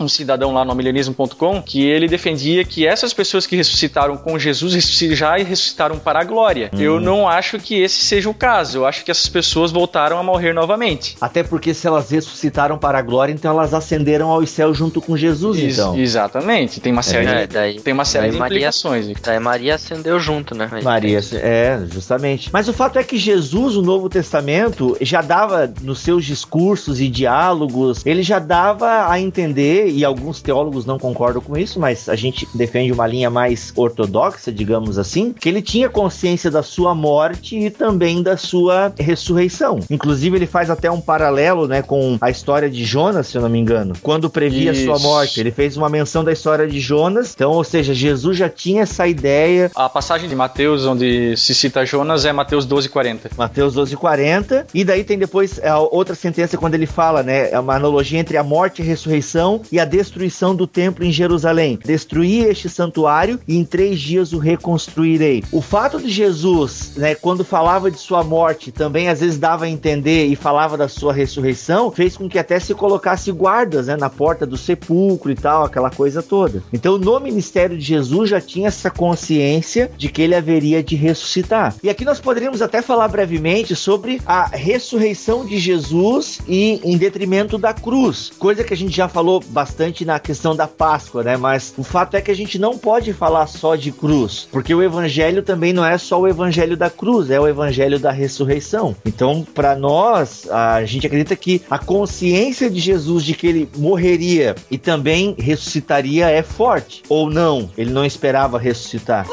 [0.00, 4.72] um cidadão lá no milenismo.com que ele defendia que essas pessoas que ressuscitaram com Jesus
[5.12, 6.70] já ressuscitaram para a glória.
[6.78, 8.78] Eu não acho que esse seja o caso.
[8.78, 11.16] Eu acho que essas pessoas voltaram a morrer novamente.
[11.20, 15.16] Até porque se elas ressuscitaram para a glória, então elas ascenderam aos céus junto com
[15.16, 15.98] Jesus, Ex- então.
[15.98, 16.78] Exatamente.
[16.80, 19.06] Tem uma série, É, de, daí, tem uma série daí de Maria- implicações.
[19.20, 20.70] daí Maria acendeu junto, né?
[20.84, 22.50] Maria, é, justamente.
[22.52, 27.08] Mas o fato é que Jesus, o Novo Testamento, já dava nos seus discursos e
[27.08, 32.14] diálogos, ele já dava a entender, e alguns teólogos não concordam com isso, mas a
[32.14, 37.58] gente defende uma linha mais ortodoxa, digamos assim, que ele tinha consciência da sua morte
[37.58, 39.80] e também da sua ressurreição.
[39.88, 43.48] Inclusive, ele faz até um paralelo, né, com a história de Jonas, se eu não
[43.48, 45.02] me engano, quando previa a sua Isso.
[45.02, 45.40] morte.
[45.40, 49.08] Ele fez uma menção da história de Jonas, então, ou seja, Jesus já tinha essa
[49.08, 53.30] ideia A passagem de Mateus, onde se cita Jonas, é Mateus 12, 40.
[53.34, 54.66] Mateus 12, 40.
[54.74, 57.50] E daí tem depois a outra sentença quando ele fala, né?
[57.50, 61.10] É uma analogia entre a morte e a ressurreição e a destruição do templo em
[61.10, 61.78] Jerusalém.
[61.82, 65.42] Destruí este santuário e em três dias o reconstruirei.
[65.50, 69.68] O fato de Jesus, né, quando falava de sua morte, também às vezes dava a
[69.68, 74.10] entender e falava da sua ressurreição, fez com que até se colocasse guardas, né, na
[74.10, 76.62] porta do sepulcro e tal, aquela coisa toda.
[76.72, 81.74] Então, no ministério de Jesus já tinha essa consciência de que ele haveria de ressuscitar.
[81.82, 87.56] E aqui nós poderíamos até falar brevemente sobre a ressurreição de Jesus e em detrimento
[87.56, 91.36] da cruz, coisa que a gente já falou bastante na questão da Páscoa, né?
[91.36, 94.82] Mas o fato é que a gente não pode falar só de cruz, porque o
[94.82, 98.96] evangelho também não é só o evangelho da cruz, é o evangelho da ressurreição.
[99.04, 104.54] Então, para nós, a gente acredita que a consciência de Jesus de que ele morreria
[104.70, 107.02] e também ressuscitaria é forte.
[107.08, 109.26] Ou não, ele não esperava ressuscitar.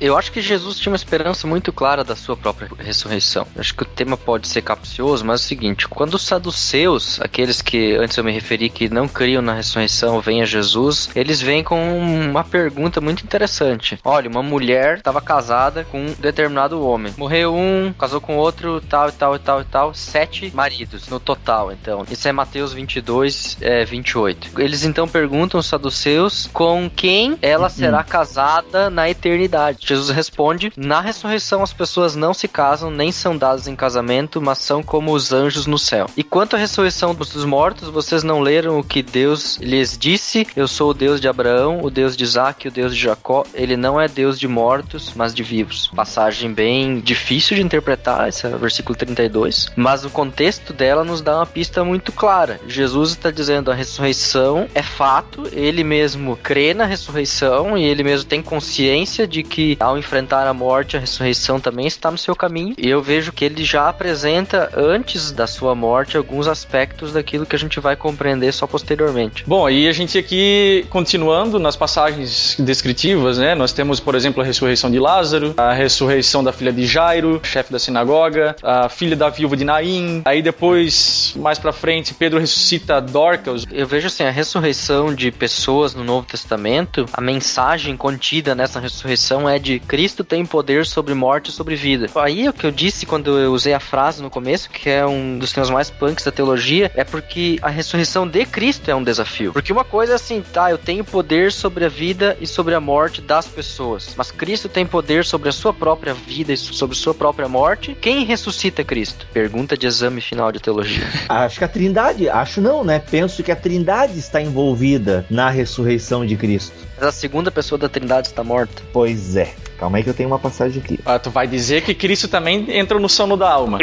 [0.00, 3.46] Eu acho que Jesus tinha uma esperança muito clara da sua própria ressurreição.
[3.54, 7.20] Eu acho que o tema pode ser capcioso, mas é o seguinte: quando os saduceus,
[7.20, 11.42] aqueles que antes eu me referi que não criam na ressurreição, vêm a Jesus, eles
[11.42, 13.98] vêm com uma pergunta muito interessante.
[14.02, 17.12] Olha, uma mulher estava casada com um determinado homem.
[17.18, 19.94] Morreu um, casou com outro, tal e tal e tal e tal.
[19.94, 22.06] Sete maridos no total, então.
[22.10, 24.58] Isso é Mateus 22, é, 28.
[24.58, 29.89] Eles então perguntam os saduceus com quem ela será casada na eternidade.
[29.90, 34.58] Jesus responde: Na ressurreição as pessoas não se casam nem são dadas em casamento, mas
[34.58, 36.06] são como os anjos no céu.
[36.16, 40.46] E quanto à ressurreição dos mortos, vocês não leram o que Deus lhes disse?
[40.54, 43.44] Eu sou o Deus de Abraão, o Deus de Isaac, o Deus de Jacó.
[43.52, 45.88] Ele não é Deus de mortos, mas de vivos.
[45.88, 51.36] Passagem bem difícil de interpretar, esse é versículo 32, mas o contexto dela nos dá
[51.36, 52.60] uma pista muito clara.
[52.68, 58.28] Jesus está dizendo a ressurreição é fato, ele mesmo crê na ressurreição e ele mesmo
[58.28, 62.74] tem consciência de que ao enfrentar a morte, a ressurreição também está no seu caminho.
[62.78, 67.56] E eu vejo que ele já apresenta antes da sua morte alguns aspectos daquilo que
[67.56, 69.44] a gente vai compreender só posteriormente.
[69.46, 73.54] Bom, e a gente aqui continuando nas passagens descritivas, né?
[73.54, 77.72] Nós temos, por exemplo, a ressurreição de Lázaro, a ressurreição da filha de Jairo, chefe
[77.72, 80.22] da sinagoga, a filha da viúva de Naim.
[80.24, 83.66] Aí depois, mais para frente, Pedro ressuscita Dorcas.
[83.72, 89.48] Eu vejo assim, a ressurreição de pessoas no Novo Testamento, a mensagem contida nessa ressurreição
[89.48, 92.08] é de Cristo tem poder sobre morte e sobre vida.
[92.14, 95.38] Aí o que eu disse quando eu usei a frase no começo, que é um
[95.38, 99.52] dos temas mais punks da teologia, é porque a ressurreição de Cristo é um desafio.
[99.52, 102.80] Porque uma coisa é assim, tá, eu tenho poder sobre a vida e sobre a
[102.80, 107.14] morte das pessoas, mas Cristo tem poder sobre a sua própria vida e sobre sua
[107.14, 107.96] própria morte.
[108.00, 109.26] Quem ressuscita Cristo?
[109.32, 111.06] Pergunta de exame final de teologia.
[111.28, 112.98] Acho que a Trindade, acho não, né?
[112.98, 116.89] Penso que a Trindade está envolvida na ressurreição de Cristo.
[117.00, 118.82] Mas a segunda pessoa da Trindade está morta.
[118.92, 119.54] Pois é.
[119.80, 121.00] Calma aí que eu tenho uma passagem aqui.
[121.06, 123.78] Ah, tu vai dizer que Cristo também entra no sono da alma.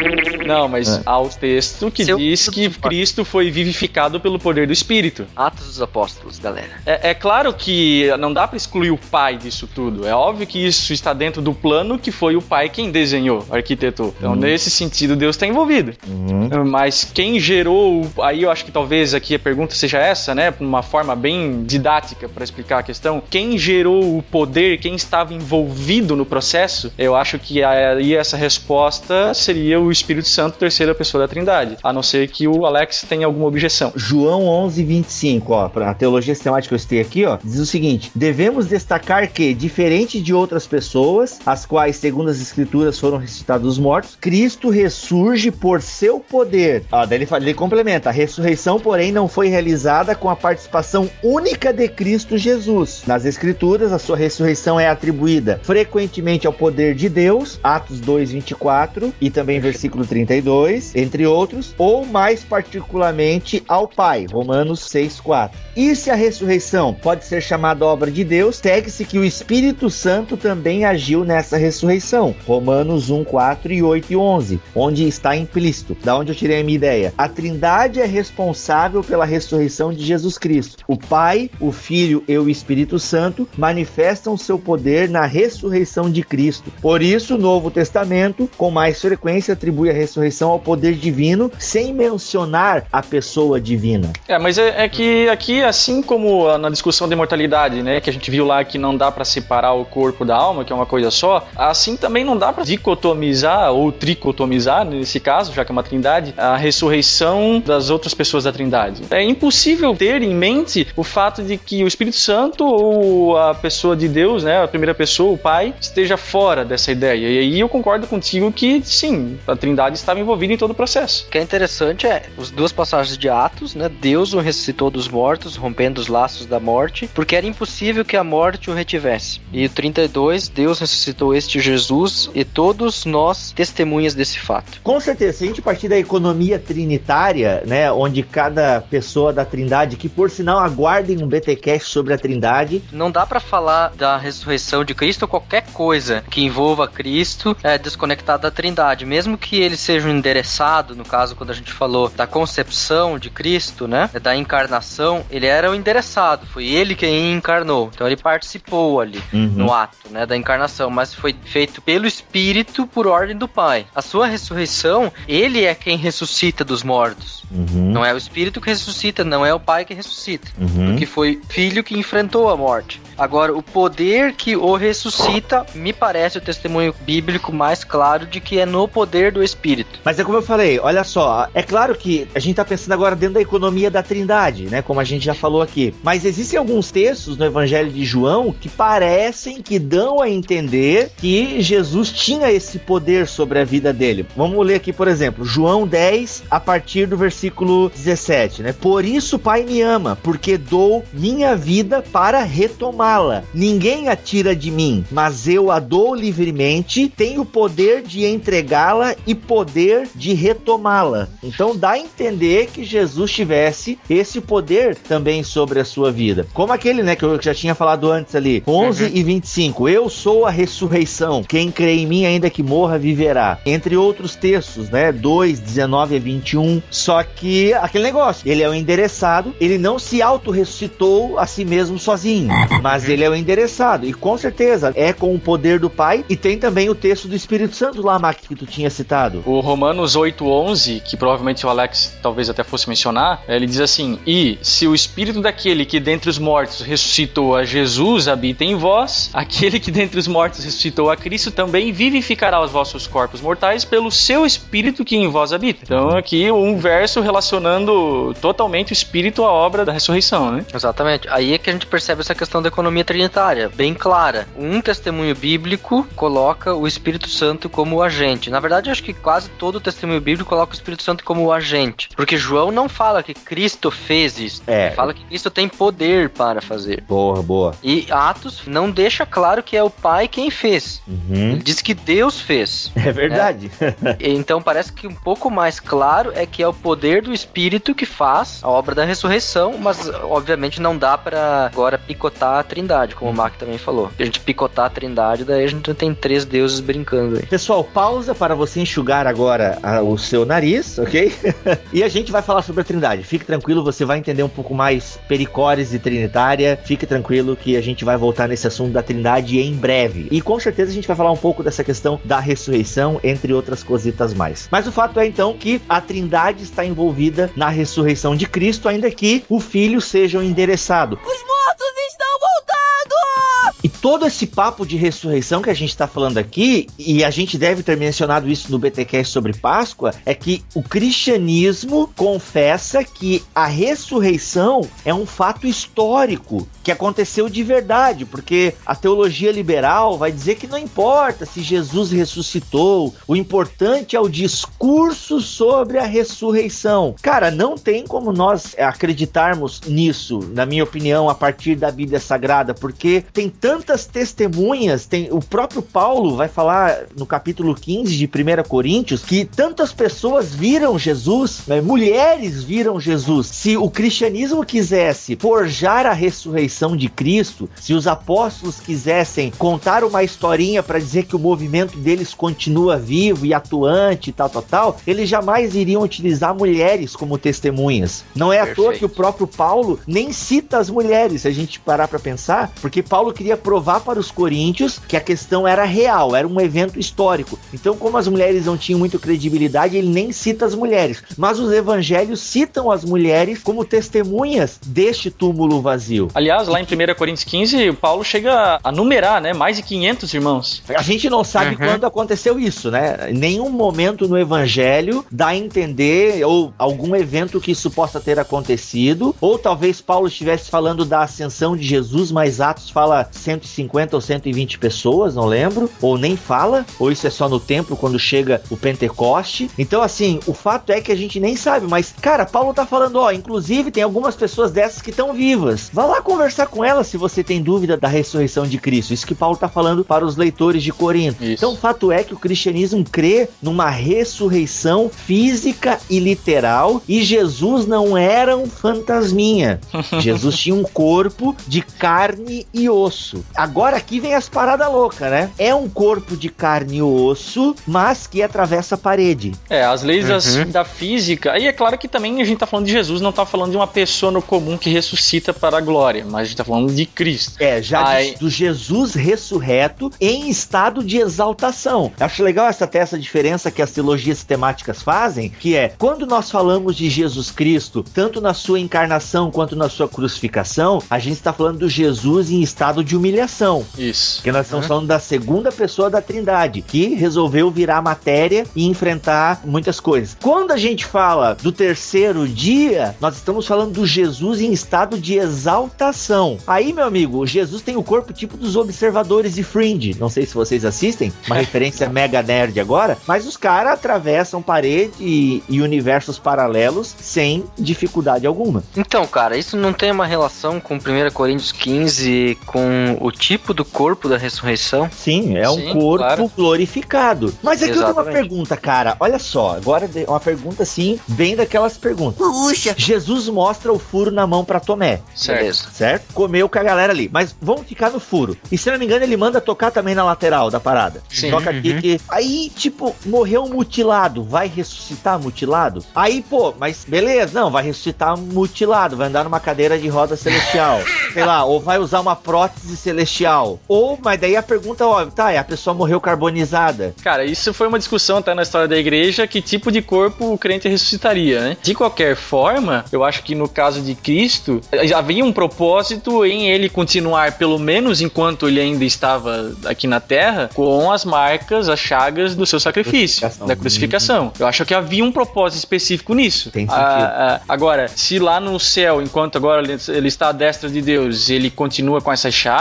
[0.46, 1.02] Não, mas É.
[1.04, 5.26] há o texto que Seu- diz que Cristo foi vivificado pelo poder do Espírito.
[5.36, 6.70] Atos dos Apóstolos, galera.
[6.86, 10.08] É, é claro que não dá pra excluir o pai disso tudo.
[10.08, 14.14] É óbvio que isso está dentro do plano que foi o pai quem desenhou, arquitetou.
[14.20, 15.94] Então, nesse sentido, Deus está envolvido.
[16.08, 16.64] Uhum.
[16.66, 20.54] Mas quem gerou, aí eu acho que talvez aqui a pergunta seja essa, né?
[20.60, 23.20] Uma forma bem didática para explicar a questão.
[23.32, 29.34] Quem gerou o poder, quem estava envolvido no processo, eu acho que aí essa resposta
[29.34, 31.78] seria o Espírito Santo, terceira pessoa da Trindade.
[31.82, 33.94] A não ser que o Alex tenha alguma objeção.
[33.96, 38.12] João 11, 25, ó, pra teologia sistemática que eu citei aqui, ó, diz o seguinte:
[38.14, 43.80] devemos destacar que, diferente de outras pessoas, as quais, segundo as escrituras, foram ressuscitados dos
[43.80, 46.84] mortos, Cristo ressurge por seu poder.
[46.92, 51.10] Ó, daí ele, fala- ele complementa: a ressurreição, porém, não foi realizada com a participação
[51.24, 53.04] única de Cristo Jesus.
[53.08, 59.14] Nas escrituras, a sua ressurreição é atribuída frequentemente ao poder de Deus, Atos 2, 24,
[59.22, 65.60] e também versículo 32, entre outros, ou mais particularmente ao Pai, Romanos 6, 4.
[65.76, 70.36] E se a ressurreição pode ser chamada obra de Deus, segue-se que o Espírito Santo
[70.36, 75.96] também agiu nessa ressurreição, Romanos 1, 4 e 8 e 11, onde está implícito.
[76.04, 77.14] Da onde eu tirei a minha ideia?
[77.16, 80.84] A Trindade é responsável pela ressurreição de Jesus Cristo.
[80.88, 85.67] O Pai, o Filho e o Espírito Santo manifestam seu poder na ressurreição
[86.12, 86.72] de Cristo.
[86.82, 91.94] Por isso, o Novo Testamento, com mais frequência, atribui a ressurreição ao poder divino, sem
[91.94, 94.12] mencionar a pessoa divina.
[94.28, 98.14] É, mas é, é que aqui, assim como na discussão da imortalidade, né, que a
[98.14, 100.86] gente viu lá que não dá pra separar o corpo da alma, que é uma
[100.86, 105.74] coisa só, assim também não dá pra dicotomizar ou tricotomizar, nesse caso, já que é
[105.74, 109.04] uma trindade, a ressurreição das outras pessoas da trindade.
[109.10, 113.96] É impossível ter em mente o fato de que o Espírito Santo ou a pessoa
[113.96, 117.28] de Deus, né, a primeira pessoa, o Pai, esteja fora dessa ideia.
[117.28, 121.26] E aí eu concordo contigo que, sim, a trindade estava envolvida em todo o processo.
[121.28, 123.90] O que é interessante é as duas passagens de Atos, né?
[123.90, 128.24] Deus o ressuscitou dos mortos, rompendo os laços da morte, porque era impossível que a
[128.24, 129.42] morte o retivesse.
[129.52, 134.80] E o 32, Deus ressuscitou este Jesus e todos nós testemunhas desse fato.
[134.84, 139.96] Com certeza, se a gente partir da economia trinitária, né, onde cada pessoa da Trindade,
[139.96, 144.84] que por sinal aguardem um BTcast sobre a Trindade, Não dá pra falar da ressurreição
[144.84, 149.78] de Cristo ou qualquer coisa que envolva Cristo é desconectado da Trindade, mesmo que ele
[149.78, 154.36] seja um endereçado, no caso quando a gente falou da concepção de Cristo, né, da
[154.36, 157.92] encarnação, ele era o endereçado, foi ele quem encarnou.
[157.94, 163.06] Então ele participou ali no ato, né, da encarnação, mas foi feito pelo Espírito por
[163.06, 163.86] ordem do Pai.
[163.94, 167.44] A sua ressurreição, ele é quem ressuscita dos mortos.
[167.52, 170.90] Uhum, Não é o Espírito que ressuscita, não é o Pai que ressuscita uhum.
[170.90, 173.02] porque foi filho que enfrentou a morte.
[173.18, 178.60] Agora, o poder que o ressuscita me parece o testemunho bíblico mais claro de que
[178.60, 180.00] é no poder do Espírito.
[180.04, 183.16] Mas é como eu falei, olha só, é claro que a gente tá pensando agora
[183.16, 184.84] dentro da economia da Trindade, né?
[184.84, 185.96] Como a gente já falou aqui.
[186.04, 191.60] Mas existem alguns textos no Evangelho de João que parecem que dão a entender que
[191.62, 194.28] Jesus tinha esse poder sobre a vida dele.
[194.36, 198.74] Vamos ler aqui, por exemplo, João 10, a partir do versículo 17, né?
[198.74, 203.07] Por isso o Pai me ama, porque dou minha vida para retomá-la.
[203.08, 203.44] Tomá-la.
[203.54, 209.34] Ninguém a tira de mim, mas eu a dou livremente, tenho poder de entregá-la e
[209.34, 211.30] poder de retomá-la.
[211.42, 216.46] Então dá a entender que Jesus tivesse esse poder também sobre a sua vida.
[216.54, 219.12] Como aquele, né, que eu já tinha falado antes ali, 11 uhum.
[219.14, 219.90] e 25.
[219.90, 221.44] Eu sou a ressurreição.
[221.44, 223.60] Quem crê em mim, ainda que morra, viverá.
[223.66, 226.82] Entre outros textos, né, 2, 19 e 21.
[226.90, 231.98] Só que aquele negócio, ele é o endereçado, ele não se auto-ressuscitou a si mesmo
[231.98, 232.50] sozinho,
[232.82, 234.06] mas ele é o endereçado.
[234.06, 236.24] E com certeza é com o poder do Pai.
[236.30, 239.44] E tem também o texto do Espírito Santo lá, Mac, que tu tinha citado.
[239.46, 244.58] O Romanos 8:11, que provavelmente o Alex talvez até fosse mencionar, ele diz assim: E
[244.62, 249.80] se o Espírito daquele que dentre os mortos ressuscitou a Jesus habita em vós, aquele
[249.80, 254.46] que dentre os mortos ressuscitou a Cristo também vivificará os vossos corpos mortais pelo seu
[254.46, 255.82] Espírito que em vós habita.
[255.84, 260.66] Então aqui um verso relacionando totalmente o Espírito à obra da ressurreição, né?
[260.74, 261.28] Exatamente.
[261.30, 264.48] Aí é que a gente percebe essa questão da economia trinitária, bem clara.
[264.58, 268.50] Um testemunho bíblico coloca o Espírito Santo como agente.
[268.50, 272.10] Na verdade, acho que quase todo o testemunho bíblico coloca o Espírito Santo como agente.
[272.16, 274.64] Porque João não fala que Cristo fez isso.
[274.68, 274.88] É.
[274.88, 277.04] Ele fala que Cristo tem poder para fazer.
[277.08, 277.74] Boa, boa.
[277.84, 281.02] E Atos não deixa claro que é o Pai quem fez.
[281.08, 281.52] Uhum.
[281.52, 282.92] Ele diz que Deus fez.
[283.08, 283.72] É verdade.
[283.80, 283.96] É.
[284.20, 288.06] então parece que um pouco mais claro é que é o poder do Espírito que
[288.06, 293.32] faz a obra da ressurreição, mas obviamente não dá para agora picotar a trindade, como
[293.32, 294.12] o Mark também falou.
[294.20, 297.46] A gente picotar a trindade, daí a gente tem três deuses brincando aí.
[297.48, 301.34] Pessoal, pausa para você enxugar agora a, o seu nariz, ok?
[301.92, 303.24] e a gente vai falar sobre a trindade.
[303.24, 306.80] Fique tranquilo, você vai entender um pouco mais pericores e trinitária.
[306.84, 310.28] Fique tranquilo que a gente vai voltar nesse assunto da trindade em breve.
[310.30, 313.82] E com certeza a gente vai falar um pouco dessa questão da ressurreição, entre outras
[313.82, 314.68] cositas mais.
[314.72, 319.10] Mas o fato é então que a trindade está envolvida na ressurreição de Cristo, ainda
[319.10, 321.16] que o Filho seja o endereçado.
[321.16, 323.57] Os mortos estão voltando!
[323.84, 327.58] E todo esse papo de ressurreição que a gente está falando aqui, e a gente
[327.58, 333.66] deve ter mencionado isso no BTcast sobre Páscoa, é que o cristianismo confessa que a
[333.66, 340.56] ressurreição é um fato histórico que aconteceu de verdade, porque a teologia liberal vai dizer
[340.56, 347.14] que não importa se Jesus ressuscitou, o importante é o discurso sobre a ressurreição.
[347.22, 352.74] Cara, não tem como nós acreditarmos nisso, na minha opinião, a partir da Bíblia Sagrada,
[352.74, 358.68] porque tem tantas testemunhas, tem o próprio Paulo vai falar no capítulo 15 de 1
[358.68, 363.48] Coríntios que tantas pessoas viram Jesus, né, mulheres viram Jesus.
[363.48, 370.24] Se o cristianismo quisesse forjar a ressurreição de Cristo, se os apóstolos quisessem contar uma
[370.24, 374.98] historinha para dizer que o movimento deles continua vivo e atuante e tal, tal, tal,
[375.06, 378.24] eles jamais iriam utilizar mulheres como testemunhas.
[378.36, 378.82] Não é Perfeito.
[378.82, 382.20] à toa que o próprio Paulo nem cita as mulheres, se a gente parar para
[382.20, 386.60] pensar, porque Paulo queria provar para os coríntios que a questão era real, era um
[386.60, 387.58] evento histórico.
[387.74, 391.24] Então, como as mulheres não tinham muita credibilidade, ele nem cita as mulheres.
[391.38, 396.30] Mas os evangelhos citam as mulheres como testemunhas deste túmulo vazio.
[396.34, 399.54] Aliás, lá em 1 Coríntios 15, Paulo chega a numerar, né?
[399.54, 400.84] Mais de 500 irmãos.
[400.90, 401.88] A gente não sabe uhum.
[401.88, 403.30] quando aconteceu isso, né?
[403.32, 409.36] Nenhum momento no evangelho dá a entender ou algum evento que isso possa ter acontecido,
[409.40, 414.80] ou talvez Paulo estivesse falando da ascensão de Jesus, mas Atos fala 150 ou 120
[414.80, 418.78] pessoas, não lembro, ou nem fala, ou isso é só no templo quando chega o
[418.78, 419.70] Pentecoste.
[419.78, 423.18] Então, assim, o fato é que a gente nem sabe, mas, cara, Paulo tá falando,
[423.18, 425.90] ó, inclusive tem algumas pessoas dessas que estão vivas.
[425.94, 429.14] Vá lá conversar com ela se você tem dúvida da ressurreição de Cristo.
[429.14, 431.44] Isso que Paulo está falando para os leitores de Corinto.
[431.44, 431.54] Isso.
[431.54, 437.86] Então, o fato é que o cristianismo crê numa ressurreição física e literal e Jesus
[437.86, 439.80] não era um fantasminha.
[440.20, 443.17] Jesus tinha um corpo de carne e osso.
[443.56, 445.50] Agora aqui vem as paradas loucas, né?
[445.58, 449.54] É um corpo de carne e osso, mas que atravessa a parede.
[449.70, 450.70] É, as leis uhum.
[450.70, 451.54] da física.
[451.54, 453.78] Aí é claro que também a gente está falando de Jesus, não está falando de
[453.78, 457.06] uma pessoa no comum que ressuscita para a glória, mas a gente tá falando de
[457.06, 457.54] Cristo.
[457.60, 458.36] É, já Aí...
[458.36, 462.12] do Jesus ressurreto em estado de exaltação.
[462.20, 466.52] Eu acho legal essa, essa diferença que as teologias sistemáticas fazem, que é quando nós
[466.52, 471.54] falamos de Jesus Cristo, tanto na sua encarnação quanto na sua crucificação, a gente está
[471.54, 473.86] falando do Jesus em estado de humilhação.
[473.98, 474.38] Isso.
[474.38, 479.62] Porque nós estamos falando da segunda pessoa da Trindade, que resolveu virar matéria e enfrentar
[479.66, 480.38] muitas coisas.
[480.42, 485.36] Quando a gente fala do terceiro dia, nós estamos falando do Jesus em estado de
[485.36, 486.58] exaltação.
[486.68, 490.16] Aí, meu amigo, Jesus tem o corpo tipo dos observadores de Fringe.
[490.20, 495.14] Não sei se vocês assistem, uma referência mega nerd agora, mas os caras atravessam parede
[495.20, 498.84] e, e universos paralelos sem dificuldade alguma.
[498.96, 503.84] Então, cara, isso não tem uma relação com 1 Coríntios 15, com o tipo do
[503.86, 505.10] corpo da ressurreição?
[505.12, 506.52] Sim, é um Sim, corpo claro.
[506.56, 507.54] glorificado.
[507.62, 508.50] Mas aqui eu tenho uma Exatamente.
[508.50, 509.16] pergunta, cara.
[509.20, 512.38] Olha só, agora uma pergunta assim, bem daquelas perguntas.
[512.38, 512.94] Puxa.
[512.98, 515.60] Jesus mostra o furo na mão pra Tomé, Certo.
[515.60, 515.88] Beleza.
[515.92, 516.34] certo?
[516.34, 517.30] Comeu com a galera ali.
[517.32, 518.58] Mas vamos ficar no furo.
[518.72, 521.22] E se não me engano, ele manda tocar também na lateral da parada.
[521.30, 521.50] Sim.
[521.52, 522.02] Toca aqui Uhum.
[522.02, 522.22] que.
[522.30, 524.44] Aí, tipo, morreu mutilado.
[524.44, 526.04] Vai ressuscitar mutilado?
[526.16, 529.16] Aí, pô, mas beleza, não, vai ressuscitar mutilado.
[529.18, 531.00] Vai andar numa cadeira de roda celestial.
[531.34, 533.80] Sei lá, ou vai usar uma prótese celestial.
[533.88, 537.14] Ou, mas daí a pergunta, ó, tá, é a pessoa morreu carbonizada.
[537.24, 540.58] Cara, isso foi uma discussão até na história da igreja, que tipo de corpo o
[540.58, 541.78] crente ressuscitaria, né?
[541.82, 544.82] De qualquer forma, eu acho que no caso de Cristo,
[545.16, 550.70] havia um propósito em ele continuar, pelo menos enquanto ele ainda estava aqui na Terra,
[550.74, 553.68] com as marcas, as chagas do seu sacrifício, Crucificação.
[553.68, 554.54] da crucificação.
[554.60, 556.72] Eu acho que havia um propósito específico nisso.
[556.72, 557.00] Tem sentido.
[557.02, 561.02] Ah, ah, agora, se lá no céu, enquanto agora ele, ele está à destra de
[561.02, 562.77] Deus, ele continua com essas chagas,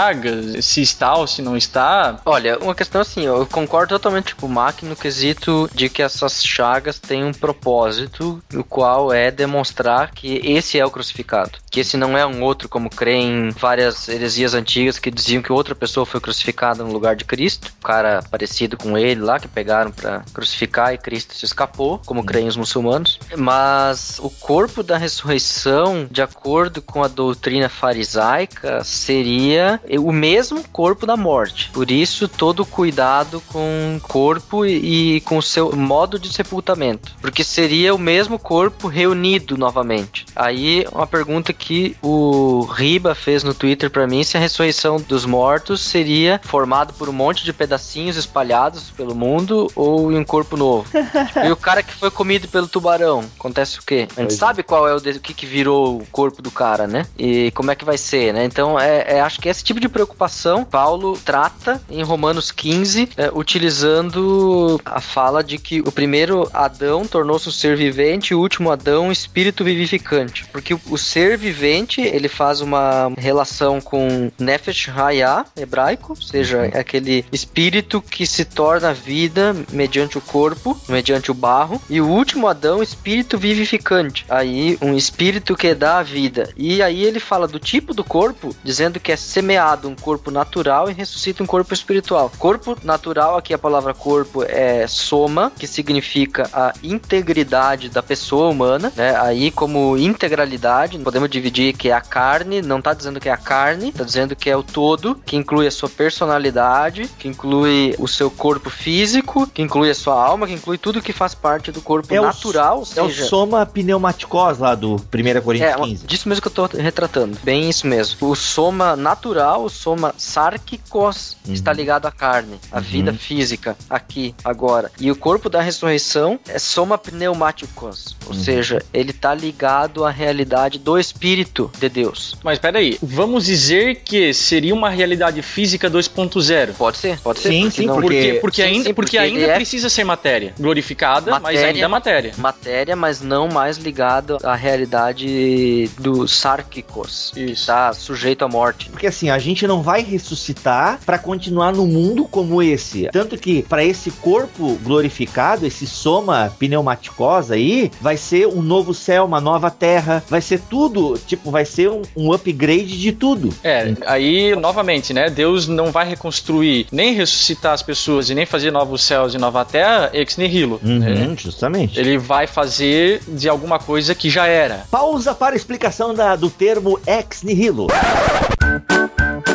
[0.60, 4.50] se está ou se não está, Olha, uma questão assim, eu concordo totalmente com o
[4.50, 10.40] Mac no quesito de que essas chagas têm um propósito, o qual é demonstrar que
[10.44, 11.52] esse é o crucificado.
[11.70, 15.74] Que esse não é um outro, como creem várias heresias antigas que diziam que outra
[15.74, 17.72] pessoa foi crucificada no lugar de Cristo.
[17.78, 22.24] Um cara parecido com ele lá, que pegaram pra crucificar e Cristo se escapou, como
[22.24, 23.18] creem os muçulmanos.
[23.36, 31.06] Mas o corpo da ressurreição, de acordo com a doutrina farisaica, seria o mesmo corpo
[31.06, 31.70] da morte.
[31.72, 37.14] Por isso, todo cuidado com o corpo e, e com o seu modo de sepultamento.
[37.20, 40.26] Porque seria o mesmo corpo reunido novamente.
[40.34, 45.24] Aí, uma pergunta que o Riba fez no Twitter pra mim, se a ressurreição dos
[45.24, 50.56] mortos seria formado por um monte de pedacinhos espalhados pelo mundo ou em um corpo
[50.56, 50.86] novo.
[51.44, 54.08] E o cara que foi comido pelo tubarão, acontece o quê?
[54.16, 54.36] A gente é.
[54.36, 57.06] sabe qual é o, de- o que, que virou o corpo do cara, né?
[57.18, 58.44] E como é que vai ser, né?
[58.44, 63.30] Então, é, é- acho que esse tipo de preocupação Paulo trata em Romanos 15, é,
[63.32, 68.70] utilizando a fala de que o primeiro Adão tornou-se um ser vivente e o último
[68.70, 70.46] Adão um espírito vivificante.
[70.46, 76.70] Porque o, o ser vivente, ele faz uma relação com Nefesh Hayah, hebraico, ou seja,
[76.72, 82.08] é aquele espírito que se torna vida mediante o corpo, mediante o barro, e o
[82.08, 84.24] último Adão, espírito vivificante.
[84.28, 86.50] Aí, um espírito que dá a vida.
[86.56, 90.88] E aí ele fala do tipo do corpo, dizendo que é semeado um corpo natural
[90.88, 92.30] e ressuscita um corpo espiritual.
[92.38, 98.92] Corpo natural, aqui a palavra corpo é soma, que significa a integridade da pessoa humana,
[98.96, 99.16] né?
[99.20, 103.36] Aí como integralidade, podemos dividir que é a carne, não tá dizendo que é a
[103.36, 108.06] carne, tá dizendo que é o todo, que inclui a sua personalidade, que inclui o
[108.06, 111.80] seu corpo físico, que inclui a sua alma, que inclui tudo que faz parte do
[111.80, 116.06] corpo É o- natural, É o seja, soma pneumaticós lá do 1 Coríntios é, 15.
[116.06, 117.38] disso mesmo que eu tô retratando.
[117.42, 118.28] Bem isso mesmo.
[118.30, 121.52] O soma natural, o soma sárquicos, Uhum.
[121.54, 122.82] está ligado à carne, à Uhum.
[122.82, 124.90] vida física, aqui, agora.
[124.98, 128.38] E o corpo da ressurreição é soma pneumáticos, ou Uhum.
[128.42, 132.36] seja, ele está ligado à realidade do Espírito de Deus.
[132.42, 136.72] Mas peraí, vamos dizer que seria uma realidade física 2.0.
[136.74, 137.48] Pode ser, pode ser.
[137.50, 139.88] Sim, porque sim, não- porque- Porque, porque Sim, ainda, sim, porque porque ainda é- precisa
[139.88, 140.54] ser matéria.
[140.58, 141.66] Glorificada, mas Matéria.
[141.66, 142.32] ainda matéria.
[142.38, 147.52] matéria, mas não mais ligado à realidade dos sárquicos, que Isso.
[147.52, 148.88] está sujeito à morte.
[148.90, 153.08] Porque assim, a gente não vai ressuscitar pra continuar no mundo como esse.
[153.12, 159.24] Tanto que pra esse corpo glorificado, esse soma pneumaticós aí, vai ser um novo céu,
[159.24, 163.52] uma nova terra, vai ser tudo, tipo, vai ser um, um upgrade de tudo.
[163.62, 165.28] É, aí, novamente, né?
[165.30, 169.64] Deus não vai reconstruir, nem ressuscitar as pessoas e nem fazer novos céus e nova
[169.64, 170.80] terra ex nihilo.
[170.82, 171.26] né?
[171.26, 171.98] Uhum, justamente.
[171.98, 174.84] Ele vai fazer de alguma coisa que já era.
[174.90, 177.86] Pausa para a explicação da- do termo ex nihilo.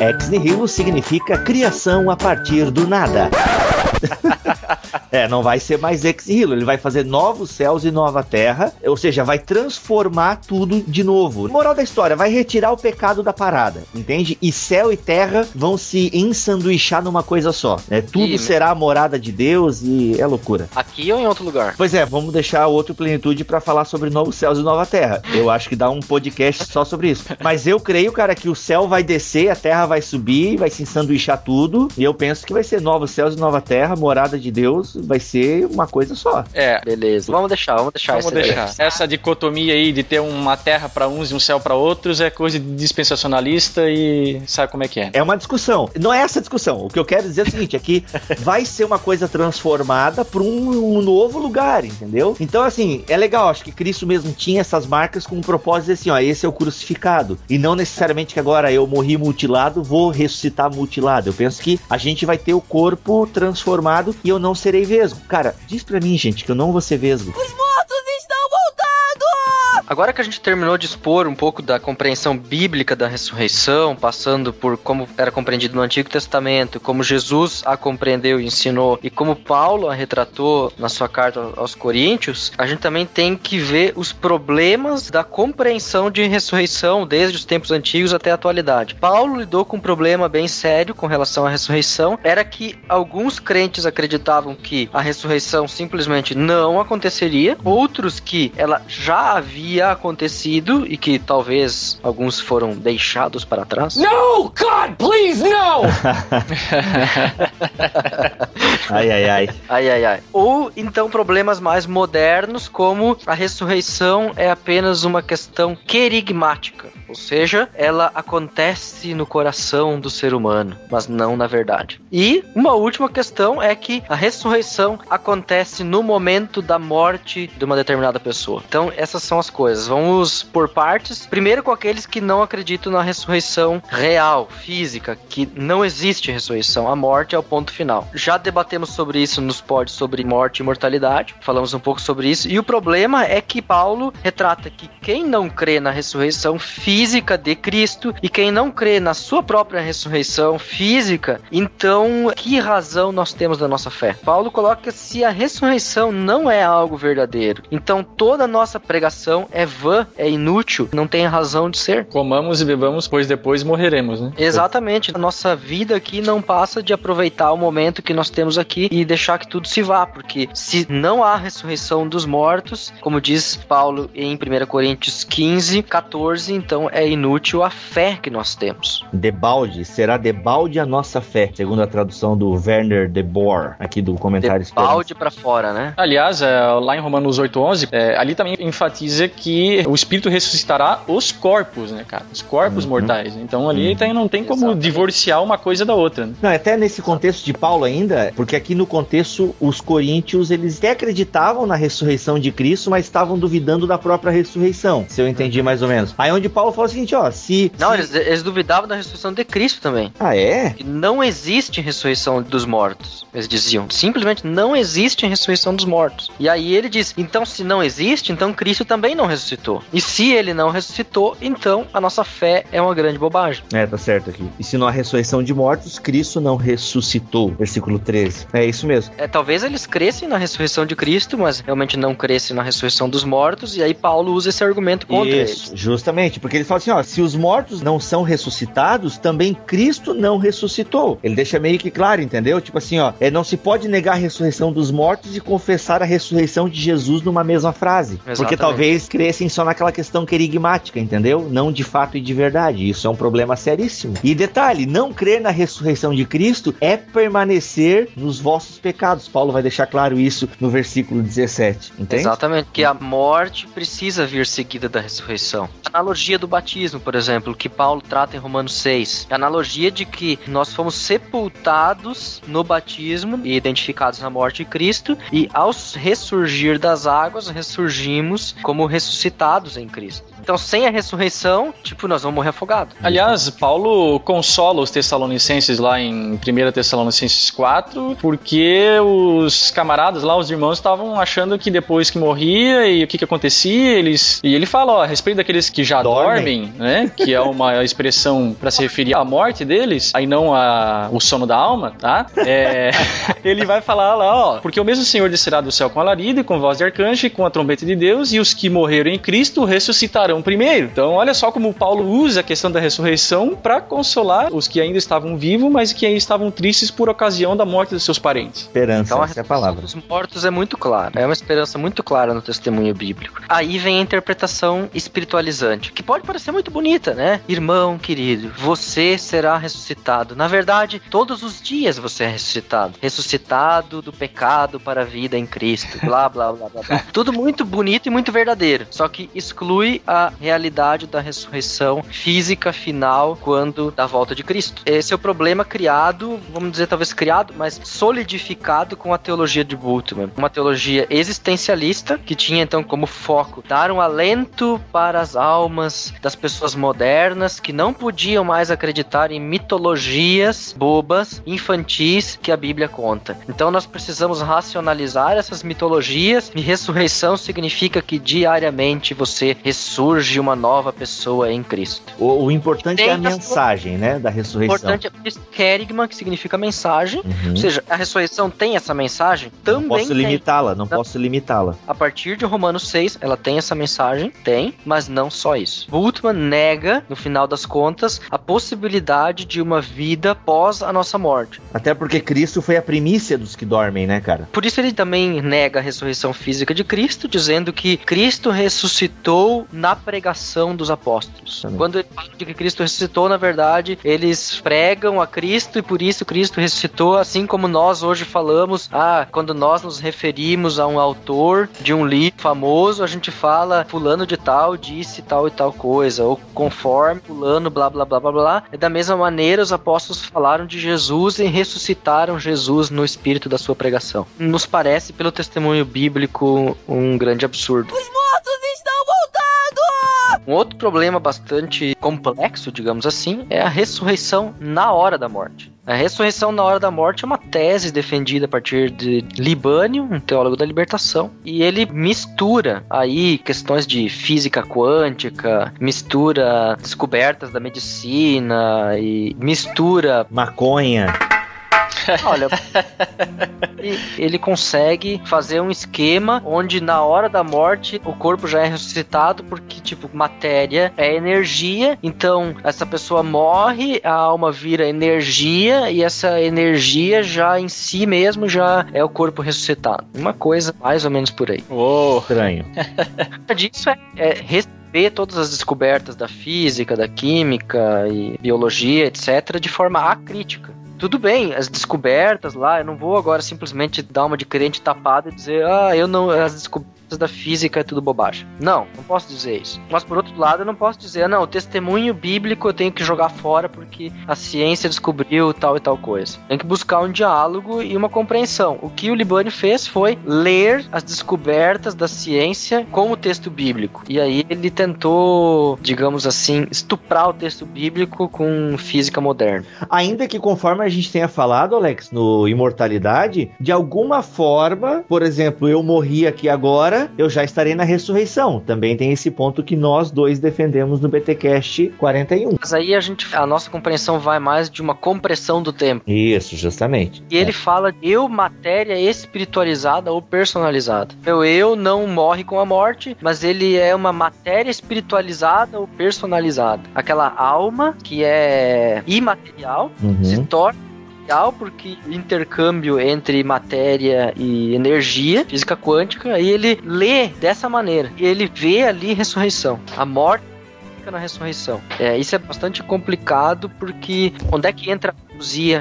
[0.01, 3.29] Ex nihilo significa criação a partir do nada.
[5.11, 8.71] É, não vai ser mais ex nihilo, ele vai fazer novos céus e nova terra,
[8.85, 11.47] ou seja, vai transformar tudo de novo.
[11.49, 14.37] Moral da história, vai retirar o pecado da parada, entende?
[14.41, 18.01] E céu e terra vão se ensanduichar numa coisa só, né?
[18.01, 20.69] Tudo E- será a morada de Deus e é loucura.
[20.75, 21.75] Aqui ou em outro lugar?
[21.77, 25.21] Pois é, vamos deixar outro plenitude pra falar sobre novos céus e nova terra.
[25.33, 27.25] Eu acho que dá um podcast só sobre isso.
[27.41, 30.83] Mas eu creio, cara, que o céu vai descer, a terra vai subir, vai se
[30.83, 34.51] ensanduichar tudo, e eu penso que vai ser novos céus e nova terra, morada de
[34.51, 36.43] Deus, vai ser uma coisa só.
[36.53, 37.31] É, Beleza.
[37.31, 38.43] Vamos deixar, vamos deixar Vamos esse daí.
[38.43, 38.73] deixar.
[38.77, 42.29] Essa dicotomia aí de ter uma terra pra uns e um céu pra outros é
[42.29, 45.09] coisa de dispensacionalista e sabe como é que é.
[45.13, 45.89] É uma discussão.
[45.99, 46.85] Não é essa a discussão.
[46.85, 48.03] O que eu quero dizer é o seguinte: é que
[48.39, 52.35] vai ser uma coisa transformada para um, um novo lugar, entendeu?
[52.39, 53.49] Então, assim, é legal.
[53.49, 56.53] Acho que Cristo mesmo tinha essas marcas com um propósito assim: ó, esse é o
[56.53, 57.37] crucificado.
[57.49, 61.29] E não necessariamente que agora eu morri mutilado, vou ressuscitar mutilado.
[61.29, 65.21] Eu penso que a gente vai ter o corpo transformado e eu não serei vesgo.
[65.27, 67.31] Cara, diz pra mim, gente, que eu não vou ser vesgo.
[67.31, 67.80] Voltando!
[69.91, 74.53] Agora que a gente terminou de expor um pouco da compreensão bíblica da ressurreição, passando
[74.53, 79.35] por como era compreendido no Antigo Testamento, como Jesus a compreendeu e ensinou, e como
[79.35, 84.13] Paulo a retratou na sua carta aos Coríntios, a gente também tem que ver os
[84.13, 88.95] problemas da compreensão de ressurreição desde os tempos antigos até a atualidade.
[88.95, 93.85] Paulo lidou com um problema bem sério com relação à ressurreição, era que alguns crentes
[93.85, 101.17] acreditavam que a ressurreição simplesmente não aconteceria, outros que ela já havia acontecido e que
[101.17, 103.95] talvez alguns foram deixados para trás.
[103.95, 104.43] No!
[104.43, 105.81] God, please, no!
[108.89, 109.49] Ai, ai, ai.
[109.69, 110.19] Ai, ai, ai.
[110.33, 116.89] Ou então problemas mais modernos, como a ressurreição é apenas uma questão querigmática.
[117.11, 121.99] Ou seja, ela acontece no coração do ser humano, mas não na verdade.
[122.09, 127.75] E uma última questão é que a ressurreição acontece no momento da morte de uma
[127.75, 128.63] determinada pessoa.
[128.65, 129.87] Então, essas são as coisas.
[129.87, 131.25] Vamos por partes.
[131.25, 136.89] Primeiro com aqueles que não acreditam na ressurreição real, física, que não existe ressurreição.
[136.89, 138.07] A morte é o ponto final.
[138.13, 141.35] Já debatemos sobre isso nos pods sobre morte e mortalidade.
[141.41, 142.47] Falamos um pouco sobre isso.
[142.47, 147.55] E o problema é que Paulo retrata que quem não crê na ressurreição física de
[147.55, 153.57] Cristo e quem não crê na sua própria ressurreição física, então que razão nós temos
[153.57, 154.15] da nossa fé?
[154.23, 159.65] Paulo coloca se a ressurreição não é algo verdadeiro, então toda a nossa pregação é
[159.65, 162.05] vã, é inútil, não tem razão de ser.
[162.05, 164.31] Comamos e bebamos, pois depois morreremos, né?
[164.37, 165.11] Exatamente.
[165.15, 169.03] A nossa vida aqui não passa de aproveitar o momento que nós temos aqui e
[169.03, 174.09] deixar que tudo se vá, porque se não há ressurreição dos mortos, como diz Paulo
[174.13, 179.05] em 1 Coríntios 15, 14, então é inútil a fé que nós temos.
[179.13, 184.13] Debalde, será debalde a nossa fé, segundo a tradução do Werner de Boer, aqui do
[184.15, 185.93] comentário De balde pra fora, né?
[185.97, 191.31] Aliás, é, lá em Romanos 8:11, é, ali também enfatiza que o Espírito ressuscitará os
[191.31, 192.23] corpos, né, cara?
[192.31, 193.35] Os corpos mortais.
[193.35, 194.83] Então ali tem- não tem como Exatamente.
[194.83, 196.25] divorciar uma coisa da outra.
[196.25, 196.33] Né?
[196.41, 200.91] Não, até nesse contexto de Paulo ainda, porque aqui no contexto os coríntios, eles até
[200.91, 205.81] acreditavam na ressurreição de Cristo, mas estavam duvidando da própria ressurreição, se eu entendi mais
[205.81, 206.13] ou menos.
[206.17, 207.71] Aí onde Paulo fala o seguinte, ó, se...
[207.79, 210.11] Não, se- eles, eles duvidavam da ressurreição de Cristo também.
[210.19, 210.71] Ah, é?
[210.71, 213.25] Que não existe ressurreição dos mortos.
[213.33, 216.29] Eles diziam, simplesmente não existe ressurreição dos mortos.
[216.39, 219.81] E aí ele diz: então se não existe, então Cristo também não ressuscitou.
[219.93, 223.63] E se ele não ressuscitou, então a nossa fé é uma grande bobagem.
[223.73, 224.43] É, tá certo aqui.
[224.59, 227.49] E se não há ressurreição de mortos, Cristo não ressuscitou.
[227.57, 228.47] Versículo 13.
[228.53, 229.13] É isso mesmo.
[229.17, 233.23] É, talvez eles crescem na ressurreição de Cristo, mas realmente não crescem na ressurreição dos
[233.23, 233.77] mortos.
[233.77, 235.79] E aí Paulo usa esse argumento contra Isso, eles.
[235.79, 240.37] justamente, porque ele fala assim, ó, se os mortos não são ressuscitados, também Cristo não
[240.37, 241.19] ressuscitou.
[241.23, 242.61] Ele deixa meio que claro, entendeu?
[242.61, 246.05] Tipo assim, ó, é, não se pode negar a ressurreição dos mortos e confessar a
[246.05, 248.17] ressurreição de Jesus numa mesma frase.
[248.17, 248.59] Porque Exatamente.
[248.59, 251.47] talvez crescem só naquela questão querigmática, entendeu?
[251.49, 252.87] Não de fato e de verdade.
[252.87, 254.13] Isso é um problema seríssimo.
[254.23, 259.27] E detalhe, não crer na ressurreição de Cristo é permanecer nos vossos pecados.
[259.27, 262.21] Paulo vai deixar claro isso no versículo 17, entende?
[262.21, 265.67] Exatamente, que a morte precisa vir seguida da ressurreição.
[265.91, 269.27] Analogia do batismo, por exemplo, que Paulo trata em Romanos 6.
[269.31, 275.17] A analogia de que nós fomos sepultados no batismo e identificados na morte de Cristo,
[275.31, 280.30] e ao ressurgir das águas, ressurgimos como ressuscitados em Cristo.
[280.41, 282.95] Então, sem a ressurreição, tipo, nós vamos morrer afogado.
[283.01, 290.49] Aliás, Paulo consola os Tessalonicenses lá em 1 Tessalonicenses 4, porque os camaradas lá, os
[290.49, 294.39] irmãos, estavam achando que depois que morria e o que, que acontecia, eles.
[294.43, 296.73] E ele fala, ó, a respeito daqueles que já dormem, Dormem.
[296.77, 297.11] né?
[297.15, 301.45] Que é uma expressão para se referir à morte deles, aí não a, o sono
[301.45, 302.25] da alma, tá?
[302.37, 302.91] É,
[303.43, 306.43] ele vai falar lá, ó, porque o mesmo Senhor descerá do céu com alarido e
[306.43, 309.19] com voz de arcanjo e com a trombeta de Deus, e os que morreram em
[309.19, 310.85] Cristo ressuscitarão primeiro.
[310.85, 314.99] Então, olha só como Paulo usa a questão da ressurreição para consolar os que ainda
[314.99, 318.61] estavam vivos, mas que ainda estavam tristes por ocasião da morte dos seus parentes.
[318.61, 319.81] Esperança, Então, a essa é a palavra.
[319.81, 321.19] dos mortos é muito clara.
[321.19, 323.41] É uma esperança muito clara no testemunho bíblico.
[323.49, 327.41] Aí vem a interpretação espiritualizante, que pode parecer muito bonita, né?
[327.47, 330.35] Irmão querido, você será ressuscitado.
[330.35, 332.93] Na verdade, todos os dias você é ressuscitado.
[333.01, 335.97] Ressuscitado do pecado para a vida em Cristo.
[336.05, 337.03] Blá, blá, blá, blá, blá.
[337.13, 338.85] Tudo muito bonito e muito verdadeiro.
[338.91, 344.81] Só que exclui a realidade da ressurreição física final quando da volta de Cristo.
[344.85, 349.75] Esse é o problema criado, vamos dizer talvez criado, mas solidificado com a teologia de
[349.75, 350.31] Bultmann.
[350.37, 356.35] Uma teologia existencialista que tinha então como foco dar um alento para as almas das
[356.35, 363.37] pessoas modernas que não podiam mais acreditar em mitologias bobas, infantis que a Bíblia conta.
[363.47, 370.91] Então nós precisamos racionalizar essas mitologias e ressurreição significa que diariamente você ressurge uma nova
[370.91, 372.13] pessoa em Cristo.
[372.19, 374.75] O, o importante é a Tem a sua- mensagem, né, da O ressurreição.
[374.77, 375.11] importante é
[375.51, 377.21] kerigma, que significa mensagem.
[377.23, 377.51] Uhum.
[377.51, 379.51] Ou seja, a ressurreição tem essa mensagem?
[379.63, 381.75] Também Não posso limitá-la, não posso limitá-la.
[381.87, 384.31] A partir de Romanos 6, ela tem essa mensagem?
[384.43, 385.87] Tem, mas não só isso.
[385.89, 391.61] Bultmann nega, no final das contas, a possibilidade de uma vida pós a nossa morte.
[391.73, 394.47] Até porque Cristo foi a primícia dos que dormem, né, cara?
[394.51, 399.90] Por isso ele também nega a ressurreição física de Cristo, dizendo que Cristo ressuscitou na
[399.95, 401.61] pregação dos apóstolos.
[401.61, 401.77] Também.
[401.77, 406.01] Quando ele fala de que Cristo ressuscitou, na verdade, eles pregam a Cristo e por
[406.01, 410.99] isso Cristo ressuscitou, assim como nós hoje falamos, ah, quando nós nos referimos a um
[410.99, 415.71] autor de um livro famoso, a gente fala fulano de tal disse tal e tal
[415.71, 418.63] coisa, ou conforme fulano blá blá blá blá blá.
[418.71, 423.57] E da mesma maneira os apóstolos falaram de Jesus e ressuscitaram Jesus no espírito da
[423.57, 424.25] sua pregação.
[424.37, 427.93] Nos parece, pelo testemunho bíblico, um grande absurdo.
[427.93, 428.60] Os mortos!
[430.47, 435.71] Um outro problema bastante complexo, digamos assim, é a ressurreição na hora da morte.
[435.85, 440.19] A ressurreição na hora da morte é uma tese defendida a partir de Libânio, um
[440.19, 448.97] teólogo da libertação, e ele mistura aí questões de física quântica, mistura descobertas da medicina
[448.97, 451.07] e mistura Maconha.
[452.25, 452.47] Olha,
[454.17, 459.43] ele consegue fazer um esquema onde na hora da morte o corpo já é ressuscitado
[459.43, 466.41] porque tipo matéria é energia, então essa pessoa morre, a alma vira energia e essa
[466.41, 470.05] energia já em si mesmo já é o corpo ressuscitado.
[470.15, 471.63] Uma coisa mais ou menos por aí.
[471.69, 472.19] Uou!
[472.19, 472.65] Estranho.
[473.55, 479.69] disso é, é receber todas as descobertas da física, da química e biologia, etc, de
[479.69, 480.80] forma acrítica.
[481.01, 485.29] Tudo bem, as descobertas lá, eu não vou agora simplesmente dar uma de crente tapada
[485.29, 488.47] e dizer, ah, eu não, as descobertas da física é tudo bobagem.
[488.59, 489.81] Não, não posso dizer isso.
[489.89, 493.03] Mas por outro lado, eu não posso dizer, não, o testemunho bíblico eu tenho que
[493.03, 496.37] jogar fora porque a ciência descobriu tal e tal coisa.
[496.47, 498.79] Tem que buscar um diálogo e uma compreensão.
[498.81, 504.03] O que o Libânio fez foi ler as descobertas da ciência com o texto bíblico.
[504.07, 509.65] E aí ele tentou, digamos assim, estuprar o texto bíblico com física moderna.
[509.89, 515.67] Ainda que conforme a gente tenha falado, Alex, no Imortalidade, de alguma forma, por exemplo,
[515.67, 518.59] eu morri aqui agora, eu já estarei na ressurreição.
[518.59, 522.57] Também tem esse ponto que nós dois defendemos no BTcast 41.
[522.59, 526.03] Mas aí a gente, a nossa compreensão vai mais de uma compressão do tempo.
[526.09, 527.23] Isso, justamente.
[527.29, 531.15] E ele fala eu, matéria espiritualizada ou personalizada.
[531.25, 536.81] Meu eu não morre com a morte, mas ele é uma matéria espiritualizada ou personalizada.
[536.93, 540.23] Aquela alma que é imaterial Uhum.
[540.23, 540.79] se torna
[541.21, 548.11] material porque intercâmbio entre matéria e energia, física quântica, e ele lê dessa maneira.
[548.17, 549.79] E ele vê ali ressurreição.
[549.95, 550.43] A morte
[550.97, 551.81] fica na ressurreição.
[551.99, 555.15] É, isso é bastante complicado porque onde é que entra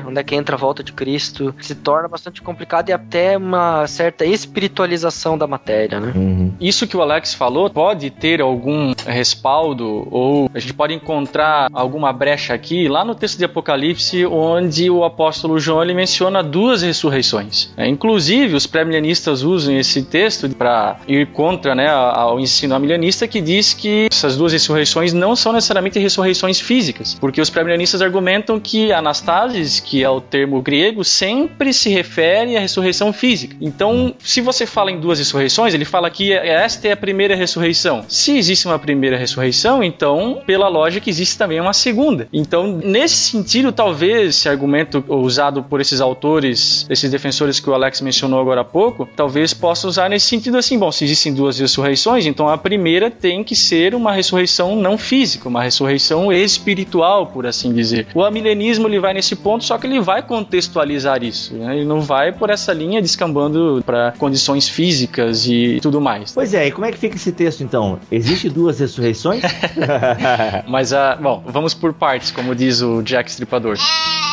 [0.07, 3.87] onde é que entra a volta de Cristo, se torna bastante complicado e até uma
[3.87, 6.13] certa espiritualização da matéria, né?
[6.15, 6.53] Uhum.
[6.61, 12.13] Isso que o Alex falou pode ter algum respaldo ou a gente pode encontrar alguma
[12.13, 17.71] brecha aqui lá no texto de Apocalipse onde o apóstolo João ele menciona duas ressurreições.
[17.77, 23.41] É, inclusive os pré-milenistas usam esse texto para ir contra né, ao ensino milenista que
[23.41, 28.93] diz que essas duas ressurreições não são necessariamente ressurreições físicas, porque os pré-milenistas argumentam que
[29.51, 33.57] anastasis, que é o termo grego, sempre se refere à ressurreição física.
[33.61, 38.05] Então, se você fala em duas ressurreições, ele fala que esta é a primeira ressurreição.
[38.09, 42.29] Se existe uma primeira ressurreição, então, pela lógica, existe também uma segunda.
[42.33, 48.01] Então, nesse sentido, talvez esse argumento usado por esses autores, esses defensores que o Alex
[48.01, 52.27] mencionou agora há pouco, talvez possa usar nesse sentido assim: bom, se existem duas ressurreições,
[52.27, 57.73] então a primeira tem que ser uma ressurreição não física, uma ressurreição espiritual, por assim
[57.73, 58.07] dizer.
[58.15, 61.55] O amilenismo ele vai nesse ponto, só que ele vai contextualizar isso.
[61.55, 61.77] Né?
[61.77, 66.33] Ele não vai por essa linha descambando para condições físicas e tudo mais.
[66.33, 67.99] Pois é, e como é que fica esse texto então?
[68.11, 69.43] Existe duas ressurreições?
[70.69, 73.77] Mas, uh, bom, vamos por partes, como diz o Jack Stripador.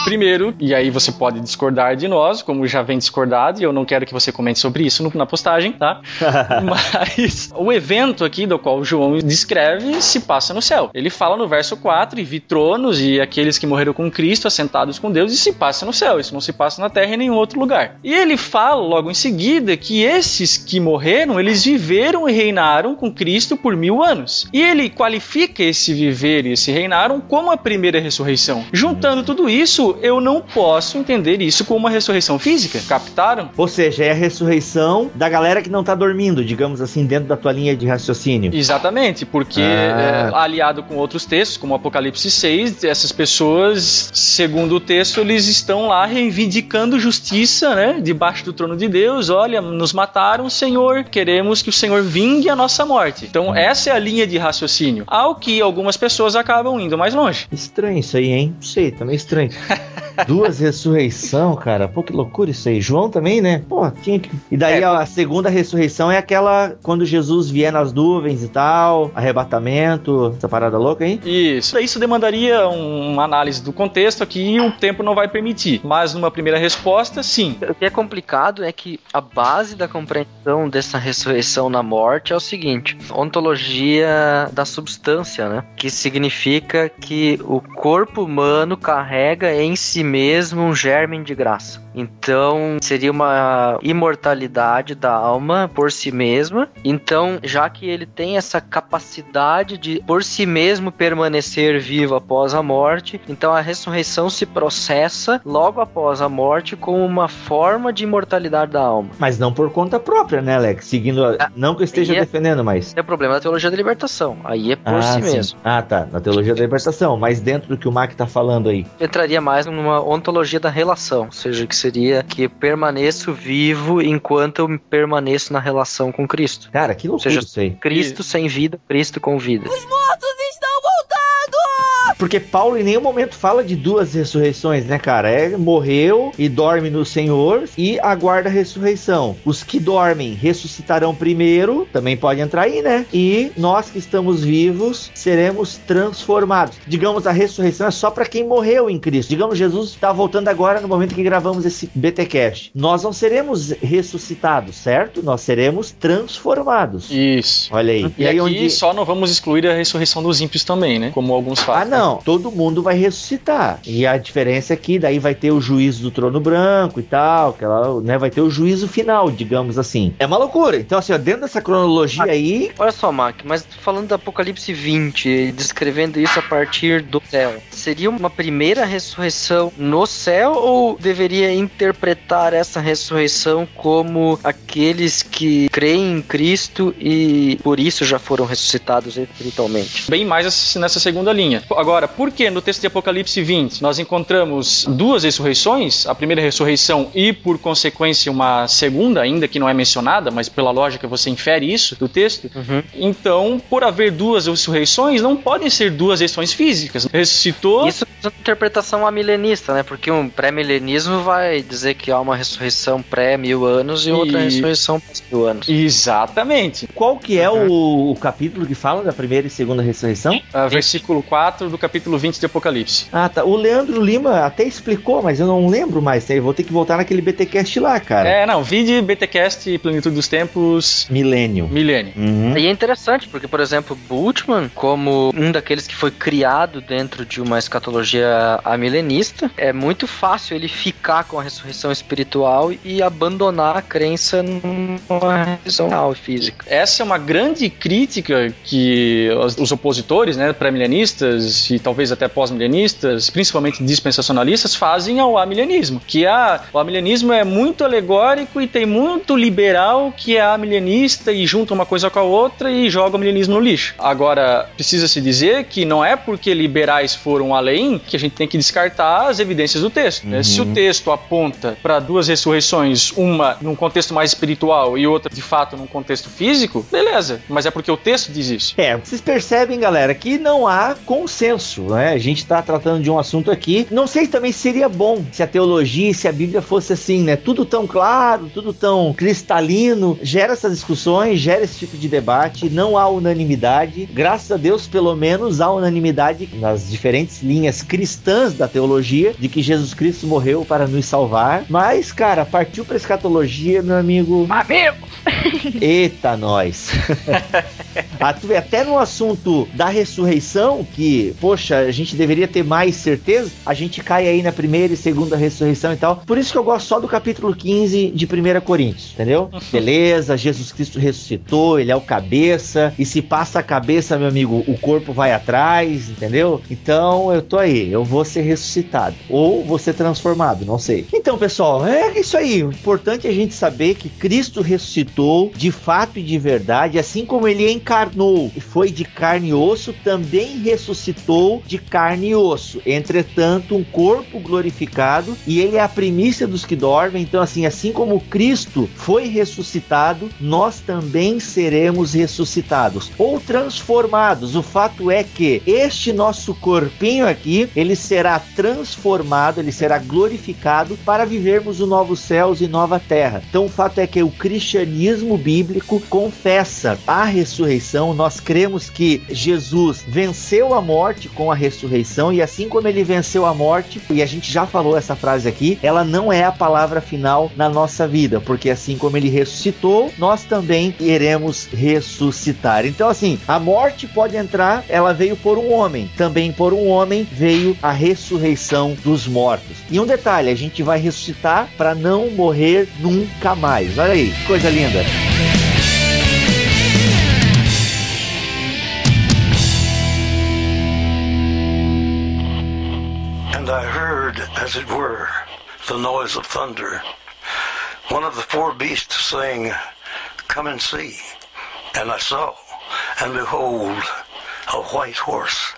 [0.08, 3.84] Primeiro, e aí você pode discordar de nós, como já vem discordado, e eu não
[3.84, 6.00] quero que você comente sobre isso na postagem, tá?
[6.64, 10.90] Mas o evento aqui do qual o João descreve se passa no céu.
[10.94, 14.98] Ele fala no verso 4: e vi tronos e aqueles que morreram com Cristo assentados
[14.98, 16.22] com Deus, e se passa no céu.
[16.22, 18.00] Isso não se passa na terra em nenhum outro lugar.
[18.02, 23.12] E ele fala logo em seguida que esses que morreram, eles viveram e reinaram com
[23.12, 24.48] Cristo por mil anos.
[24.54, 28.64] E ele qualifica esse viver e esse reinaram como a primeira ressurreição.
[28.72, 32.80] Juntando tudo isso, eu não posso entender isso como uma ressurreição física.
[32.88, 33.50] Captaram?
[33.58, 37.38] Ou seja, é a ressurreição da galera que não tá dormindo, digamos assim, dentro da
[37.38, 38.52] tua linha de raciocínio.
[38.54, 40.32] Exatamente, porque Ah.
[40.34, 45.88] é, aliado com outros textos, como Apocalipse 6, essas pessoas, segundo o texto, eles estão
[45.88, 48.00] lá reivindicando justiça, né?
[48.02, 49.30] Debaixo do trono de Deus.
[49.30, 53.26] Olha, nos mataram, Senhor, queremos que o Senhor vingue a nossa morte.
[53.26, 55.04] Então, essa é a linha de raciocínio.
[55.08, 57.48] Ao que algumas pessoas acabam indo mais longe.
[57.52, 58.54] Estranho isso aí, hein?
[58.56, 59.50] Não sei, tá meio estranho.
[60.26, 61.88] Duas ressurreição, cara.
[61.88, 62.82] Pô, que loucura isso aí.
[62.82, 63.62] João também, né?
[63.70, 64.32] Pô, tinha que.
[64.52, 64.84] E daí É.
[64.84, 70.78] a segunda ressurreição é aquela quando Jesus vier nas nuvens e tal, arrebatamento, essa parada
[70.78, 71.20] louca aí.
[71.24, 71.78] Isso.
[71.78, 75.82] Isso demandaria um- uma análise do contexto aqui e o tempo não vai permitir.
[75.84, 77.56] Mas numa primeira resposta, sim.
[77.70, 82.36] O que é complicado é que a base da compreensão dessa ressurreição na morte é
[82.36, 85.64] o seguinte: ontologia da substância, né?
[85.76, 91.82] Que significa que o corpo humano carrega em si mesmo um germe de graça.
[91.98, 96.70] Então, seria uma imortalidade da alma por si mesma.
[96.84, 102.62] Então, já que ele tem essa capacidade de por si mesmo permanecer vivo após a
[102.62, 108.72] morte, então a ressurreição se processa logo após a morte como uma forma de imortalidade
[108.72, 109.10] da alma.
[109.18, 110.86] Mas não por conta própria, né, Alex?
[110.86, 111.26] Seguindo.
[111.26, 112.94] a- Não que eu esteja é- defendendo, mas.
[112.96, 114.38] É o problema da teologia da libertação.
[114.44, 115.36] Aí é por ah, si sim.
[115.36, 115.60] mesmo.
[115.64, 116.08] Ah, tá.
[116.12, 117.18] Na teologia da libertação.
[117.18, 118.86] Mas dentro do que o Mac tá falando aí.
[119.00, 124.80] Entraria mais numa ontologia da relação, ou seja, que seria que permaneço vivo enquanto eu
[124.90, 126.70] permaneço na relação com Cristo.
[126.72, 127.72] Cara, que loucura seja, isso aí.
[127.72, 129.70] Cristo sem vida, Cristo com vida.
[129.70, 130.37] Os mortos!
[132.18, 135.30] Porque Paulo em nenhum momento fala de duas ressurreições, né, cara?
[135.30, 139.36] É morreu e dorme no Senhor e aguarda a ressurreição.
[139.46, 143.06] Os que dormem ressuscitarão primeiro, também pode entrar aí, né?
[143.14, 146.78] E nós que estamos vivos seremos transformados.
[146.88, 149.30] Digamos, a ressurreição é só para quem morreu em Cristo.
[149.30, 152.72] Digamos, Jesus está voltando agora no momento que gravamos esse BTcast.
[152.74, 155.22] Nós não seremos ressuscitados, certo?
[155.24, 157.10] Nós seremos transformados.
[157.12, 157.70] Isso.
[157.74, 158.12] Olha aí.
[158.18, 161.12] E, aqui só não vamos excluir a ressurreição dos ímpios também, né?
[161.14, 161.92] Como alguns Ah, fazem.
[162.08, 162.18] Não.
[162.18, 163.80] Todo mundo vai ressuscitar.
[163.86, 167.50] E a diferença é que daí vai ter o juízo do trono branco e tal,
[167.52, 168.18] aquela, né?
[168.18, 170.14] Vai ter o juízo final, digamos assim.
[170.20, 170.78] É uma loucura.
[170.78, 172.72] Então, assim, ó, dentro dessa cronologia aí.
[172.78, 178.10] Olha só, Mac, mas falando do Apocalipse 20, descrevendo isso a partir do céu, seria
[178.10, 186.22] uma primeira ressurreição no céu ou deveria interpretar essa ressurreição como aqueles que creem em
[186.22, 190.10] Cristo e por isso já foram ressuscitados espiritualmente?
[190.10, 191.64] Bem mais essa- nessa segunda linha.
[191.76, 196.06] Agora, por que no texto de Apocalipse 20 nós encontramos duas ressurreições?
[196.06, 200.70] A primeira ressurreição e, por consequência, uma segunda, ainda que não é mencionada, mas pela
[200.72, 202.52] lógica você infere isso do texto.
[202.54, 202.84] Uhum.
[202.94, 207.06] Então, por haver duas ressurreições, não podem ser duas ressurreições físicas.
[207.06, 207.88] Ressuscitou.
[207.88, 209.84] Isso é uma interpretação amilenista, né?
[209.84, 215.00] Porque um pré-milenismo vai dizer que há uma ressurreição pré-mil anos e outra E- ressurreição
[215.00, 215.70] pós-mil anos.
[215.70, 216.88] Exatamente.
[216.94, 220.42] Qual que é o, o capítulo que fala da primeira e segunda ressurreição?
[220.54, 221.87] Ah, versículo 4 do capítulo
[222.18, 223.08] 20 de Apocalipse.
[223.12, 223.44] Ah, tá.
[223.44, 226.28] O Leandro Lima até explicou, mas eu não lembro mais.
[226.28, 226.38] né?
[226.38, 228.28] Eu vou ter que voltar naquele BTcast lá, cara.
[228.28, 231.68] É, não, vide BTcast Plenitude dos Tempos Milênio.
[231.68, 232.14] Milênio.
[232.16, 232.58] Uhum.
[232.58, 237.42] E é interessante, porque, por exemplo, Bultmann, como um daqueles que foi criado dentro de
[237.42, 243.82] uma escatologia amilenista, é muito fácil ele ficar com a ressurreição espiritual e abandonar a
[243.82, 246.66] crença numa ressurreição real e física.
[246.68, 253.30] Essa é uma grande crítica que os, os opositores, né, pré-milenistas e talvez até pós-milenistas,
[253.30, 256.02] principalmente dispensacionalistas, fazem ao amilenismo.
[256.06, 261.46] Que a, o amilenismo é muito alegórico e tem muito liberal que é amilenista e
[261.46, 263.96] junta uma coisa com a outra e joga o milenismo no lixo.
[263.98, 268.58] Agora, precisa-se dizer que não é porque liberais foram além que a gente tem que
[268.58, 270.28] descartar as evidências do texto.
[270.28, 270.44] né?
[270.44, 275.42] Se o texto aponta para duas ressurreições, uma num contexto mais espiritual e outra de
[275.42, 277.42] fato num contexto físico, beleza.
[277.48, 278.74] Mas é porque o texto diz isso.
[278.78, 282.14] É, vocês percebem, galera, que não há consenso, né?
[282.14, 283.88] A gente tá tratando de um assunto aqui.
[283.92, 287.24] Não sei também se seria bom se a teologia e se a Bíblia fosse assim,
[287.24, 287.36] né?
[287.36, 290.18] Tudo tão claro, tudo tão cristalino.
[290.22, 292.70] Gera essas discussões, gera esse tipo de debate.
[292.70, 294.06] Não há unanimidade.
[294.12, 299.62] Graças a Deus, pelo menos, há unanimidade nas diferentes linhas cristãs da teologia de que
[299.62, 301.66] Jesus Cristo morreu para nos salvar.
[301.70, 304.46] Mas, cara, partiu pra escatologia, meu amigo.
[304.50, 305.08] Amigo!
[305.82, 306.90] Eita, nós.
[308.58, 314.04] Até no assunto da ressurreição, que, poxa, a gente deveria ter mais certeza, a gente
[314.04, 316.18] cai aí na primeira e segunda ressurreição e tal.
[316.18, 319.50] Por isso que eu gosto só do capítulo 15 de 1 Coríntios, entendeu?
[319.72, 324.64] Beleza, Jesus Cristo ressuscitou, ele é o cabeça, e se passa a cabeça, meu amigo,
[324.68, 326.62] o corpo vai atrás, entendeu?
[326.70, 331.08] Então eu tô aí, eu vou ser ressuscitado, ou vou ser transformado, não sei.
[331.12, 332.64] Então, pessoal, é isso aí.
[332.64, 337.26] O importante é a gente saber que Cristo ressuscitou de fato e de verdade, assim
[337.26, 342.82] como ele encarnou e foi de carne e osso, também ressuscitou de carne e osso.
[342.86, 347.24] Entretanto, um corpo glorificado e ele é a primícia dos que dormem.
[347.24, 354.56] Então, assim, assim como Cristo foi ressuscitado, nós também seremos ressuscitados ou transformados.
[354.56, 361.26] O fato é que este nosso corpinho aqui, ele será transformado, ele será glorificado para
[361.26, 363.42] vivermos o novo céus e nova terra.
[363.50, 368.14] Então, o fato é que o cristianismo bíblico confessa a ressurreição.
[368.14, 373.46] Nós cremos que Jesus venceu a morte com a ressurreição e assim como ele venceu
[373.46, 377.02] a morte, e a gente já falou essa frase aqui, ela não é a palavra
[377.02, 382.86] final na nossa vida, porque assim como ele ressuscitou, nós também iremos ressuscitar.
[382.86, 387.28] Então assim, a morte pode entrar, ela veio por um homem, também por um homem
[387.30, 389.78] veio a ressurreição dos mortos.
[389.90, 393.98] E um detalhe, a gente vai ressuscitar para não morrer nunca mais.
[393.98, 395.04] Olha aí, coisa linda.
[403.68, 405.28] And I heard, as it were,
[405.90, 407.02] the noise of thunder.
[408.08, 409.74] One of the four beasts saying,
[410.48, 411.18] Come and see.
[411.94, 412.56] And I saw,
[413.22, 414.02] and behold,
[414.74, 415.74] a white horse.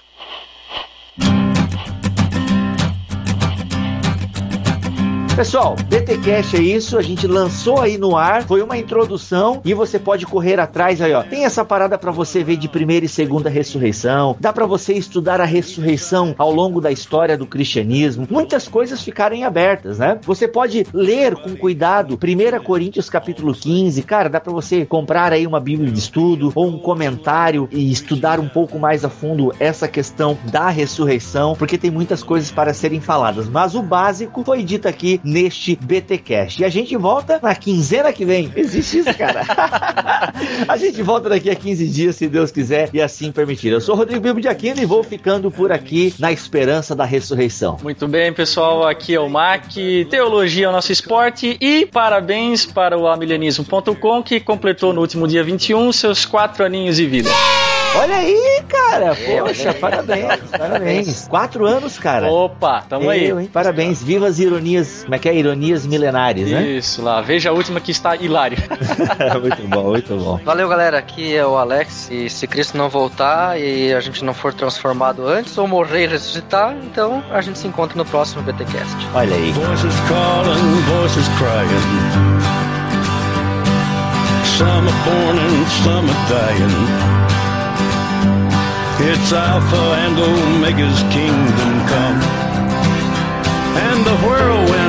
[5.40, 9.98] Pessoal, BTcast é isso, a gente lançou aí no ar, foi uma introdução e você
[9.98, 11.24] pode correr atrás aí, ó.
[11.24, 15.40] Tem essa parada para você ver de primeira e segunda ressurreição, dá para você estudar
[15.40, 18.28] a ressurreição ao longo da história do cristianismo.
[18.30, 20.20] Muitas coisas ficarem abertas, né?
[20.24, 25.48] Você pode ler com cuidado 1 Coríntios capítulo 15, cara, dá para você comprar aí
[25.48, 29.88] uma Bíblia de estudo ou um comentário e estudar um pouco mais a fundo essa
[29.88, 34.86] questão da ressurreição, porque tem muitas coisas para serem faladas, mas o básico foi dito
[34.86, 36.62] aqui neste BTcast.
[36.62, 38.52] E a gente volta na quinzena que vem.
[38.56, 39.44] Existe isso, cara?
[40.68, 43.72] a gente volta daqui a 15 dias, se Deus quiser e assim permitir.
[43.72, 47.78] Eu sou Rodrigo Bibo de Aquino e vou ficando por aqui na esperança da ressurreição.
[47.84, 48.88] Muito bem, pessoal.
[48.88, 49.66] Aqui é o Mac.
[50.10, 51.58] Teologia é o nosso esporte.
[51.62, 57.06] E parabéns para o amilenismo.com que completou no último dia 21 seus quatro aninhos de
[57.06, 57.30] vida.
[57.96, 59.16] Olha aí, cara.
[59.16, 61.28] Poxa, parabéns, parabéns.
[61.28, 62.32] Quatro anos, cara.
[62.32, 63.28] Opa, tamo aí.
[63.28, 63.50] Eu, hein?
[63.52, 64.02] Parabéns.
[64.02, 65.06] Viva as ironias.
[65.10, 65.36] Como é que é?
[65.36, 66.62] Ironias milenares, né?
[66.68, 67.20] Isso lá.
[67.20, 68.60] Veja a última que está hilário.
[69.42, 70.40] muito bom, muito bom.
[70.46, 71.00] Valeu, galera.
[71.00, 72.10] Aqui é o Alex.
[72.12, 76.08] E se Cristo não voltar e a gente não for transformado antes, ou morrer e
[76.10, 78.96] ressuscitar, então a gente se encontra no próximo BTcast.
[79.16, 79.52] Olha aí.
[79.52, 81.86] Voices calling, voices crying.
[84.46, 86.70] Some are born and some are dying.
[89.10, 92.50] It's Alpha and Omega's kingdom come.
[93.82, 94.89] And the whirlwind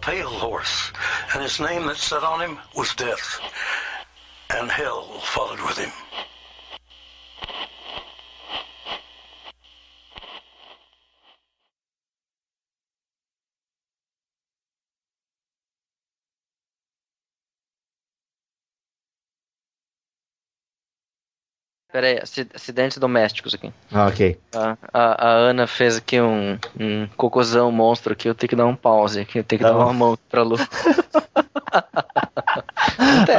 [0.00, 0.92] pale horse,
[1.34, 3.40] and his name that sat on him was Death,
[4.50, 5.92] and hell followed with him.
[21.92, 23.72] Pera aí, aci- acidentes domésticos aqui.
[23.92, 24.38] Ah, ok.
[24.54, 28.66] A, a, a Ana fez aqui um, um cocôzão monstro aqui, eu tenho que dar
[28.66, 30.56] um pause aqui, eu tenho que Tá dar uma mão pra Lu.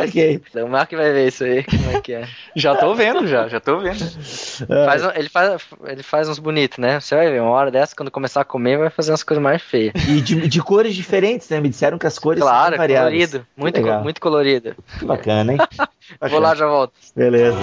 [0.05, 0.41] ok.
[0.63, 2.27] O Mark vai ver isso aí, como é que é.
[2.55, 3.99] Já tô vendo, já, já tô vendo.
[4.85, 6.99] Faz um- ele, faz, ele faz uns bonitos, né?
[6.99, 9.61] Você vai ver, uma hora dessa, quando começar a comer, vai fazer umas coisas mais
[9.61, 9.93] feias.
[10.07, 11.59] E de, de cores diferentes, né?
[11.61, 13.09] Me disseram que as cores Claro, são variadas.
[13.11, 13.47] colorido.
[13.55, 14.75] Muito, muito colorido.
[14.99, 15.59] Que bacana, hein?
[16.29, 16.93] Vou lá, já volto.
[17.15, 17.57] Beleza.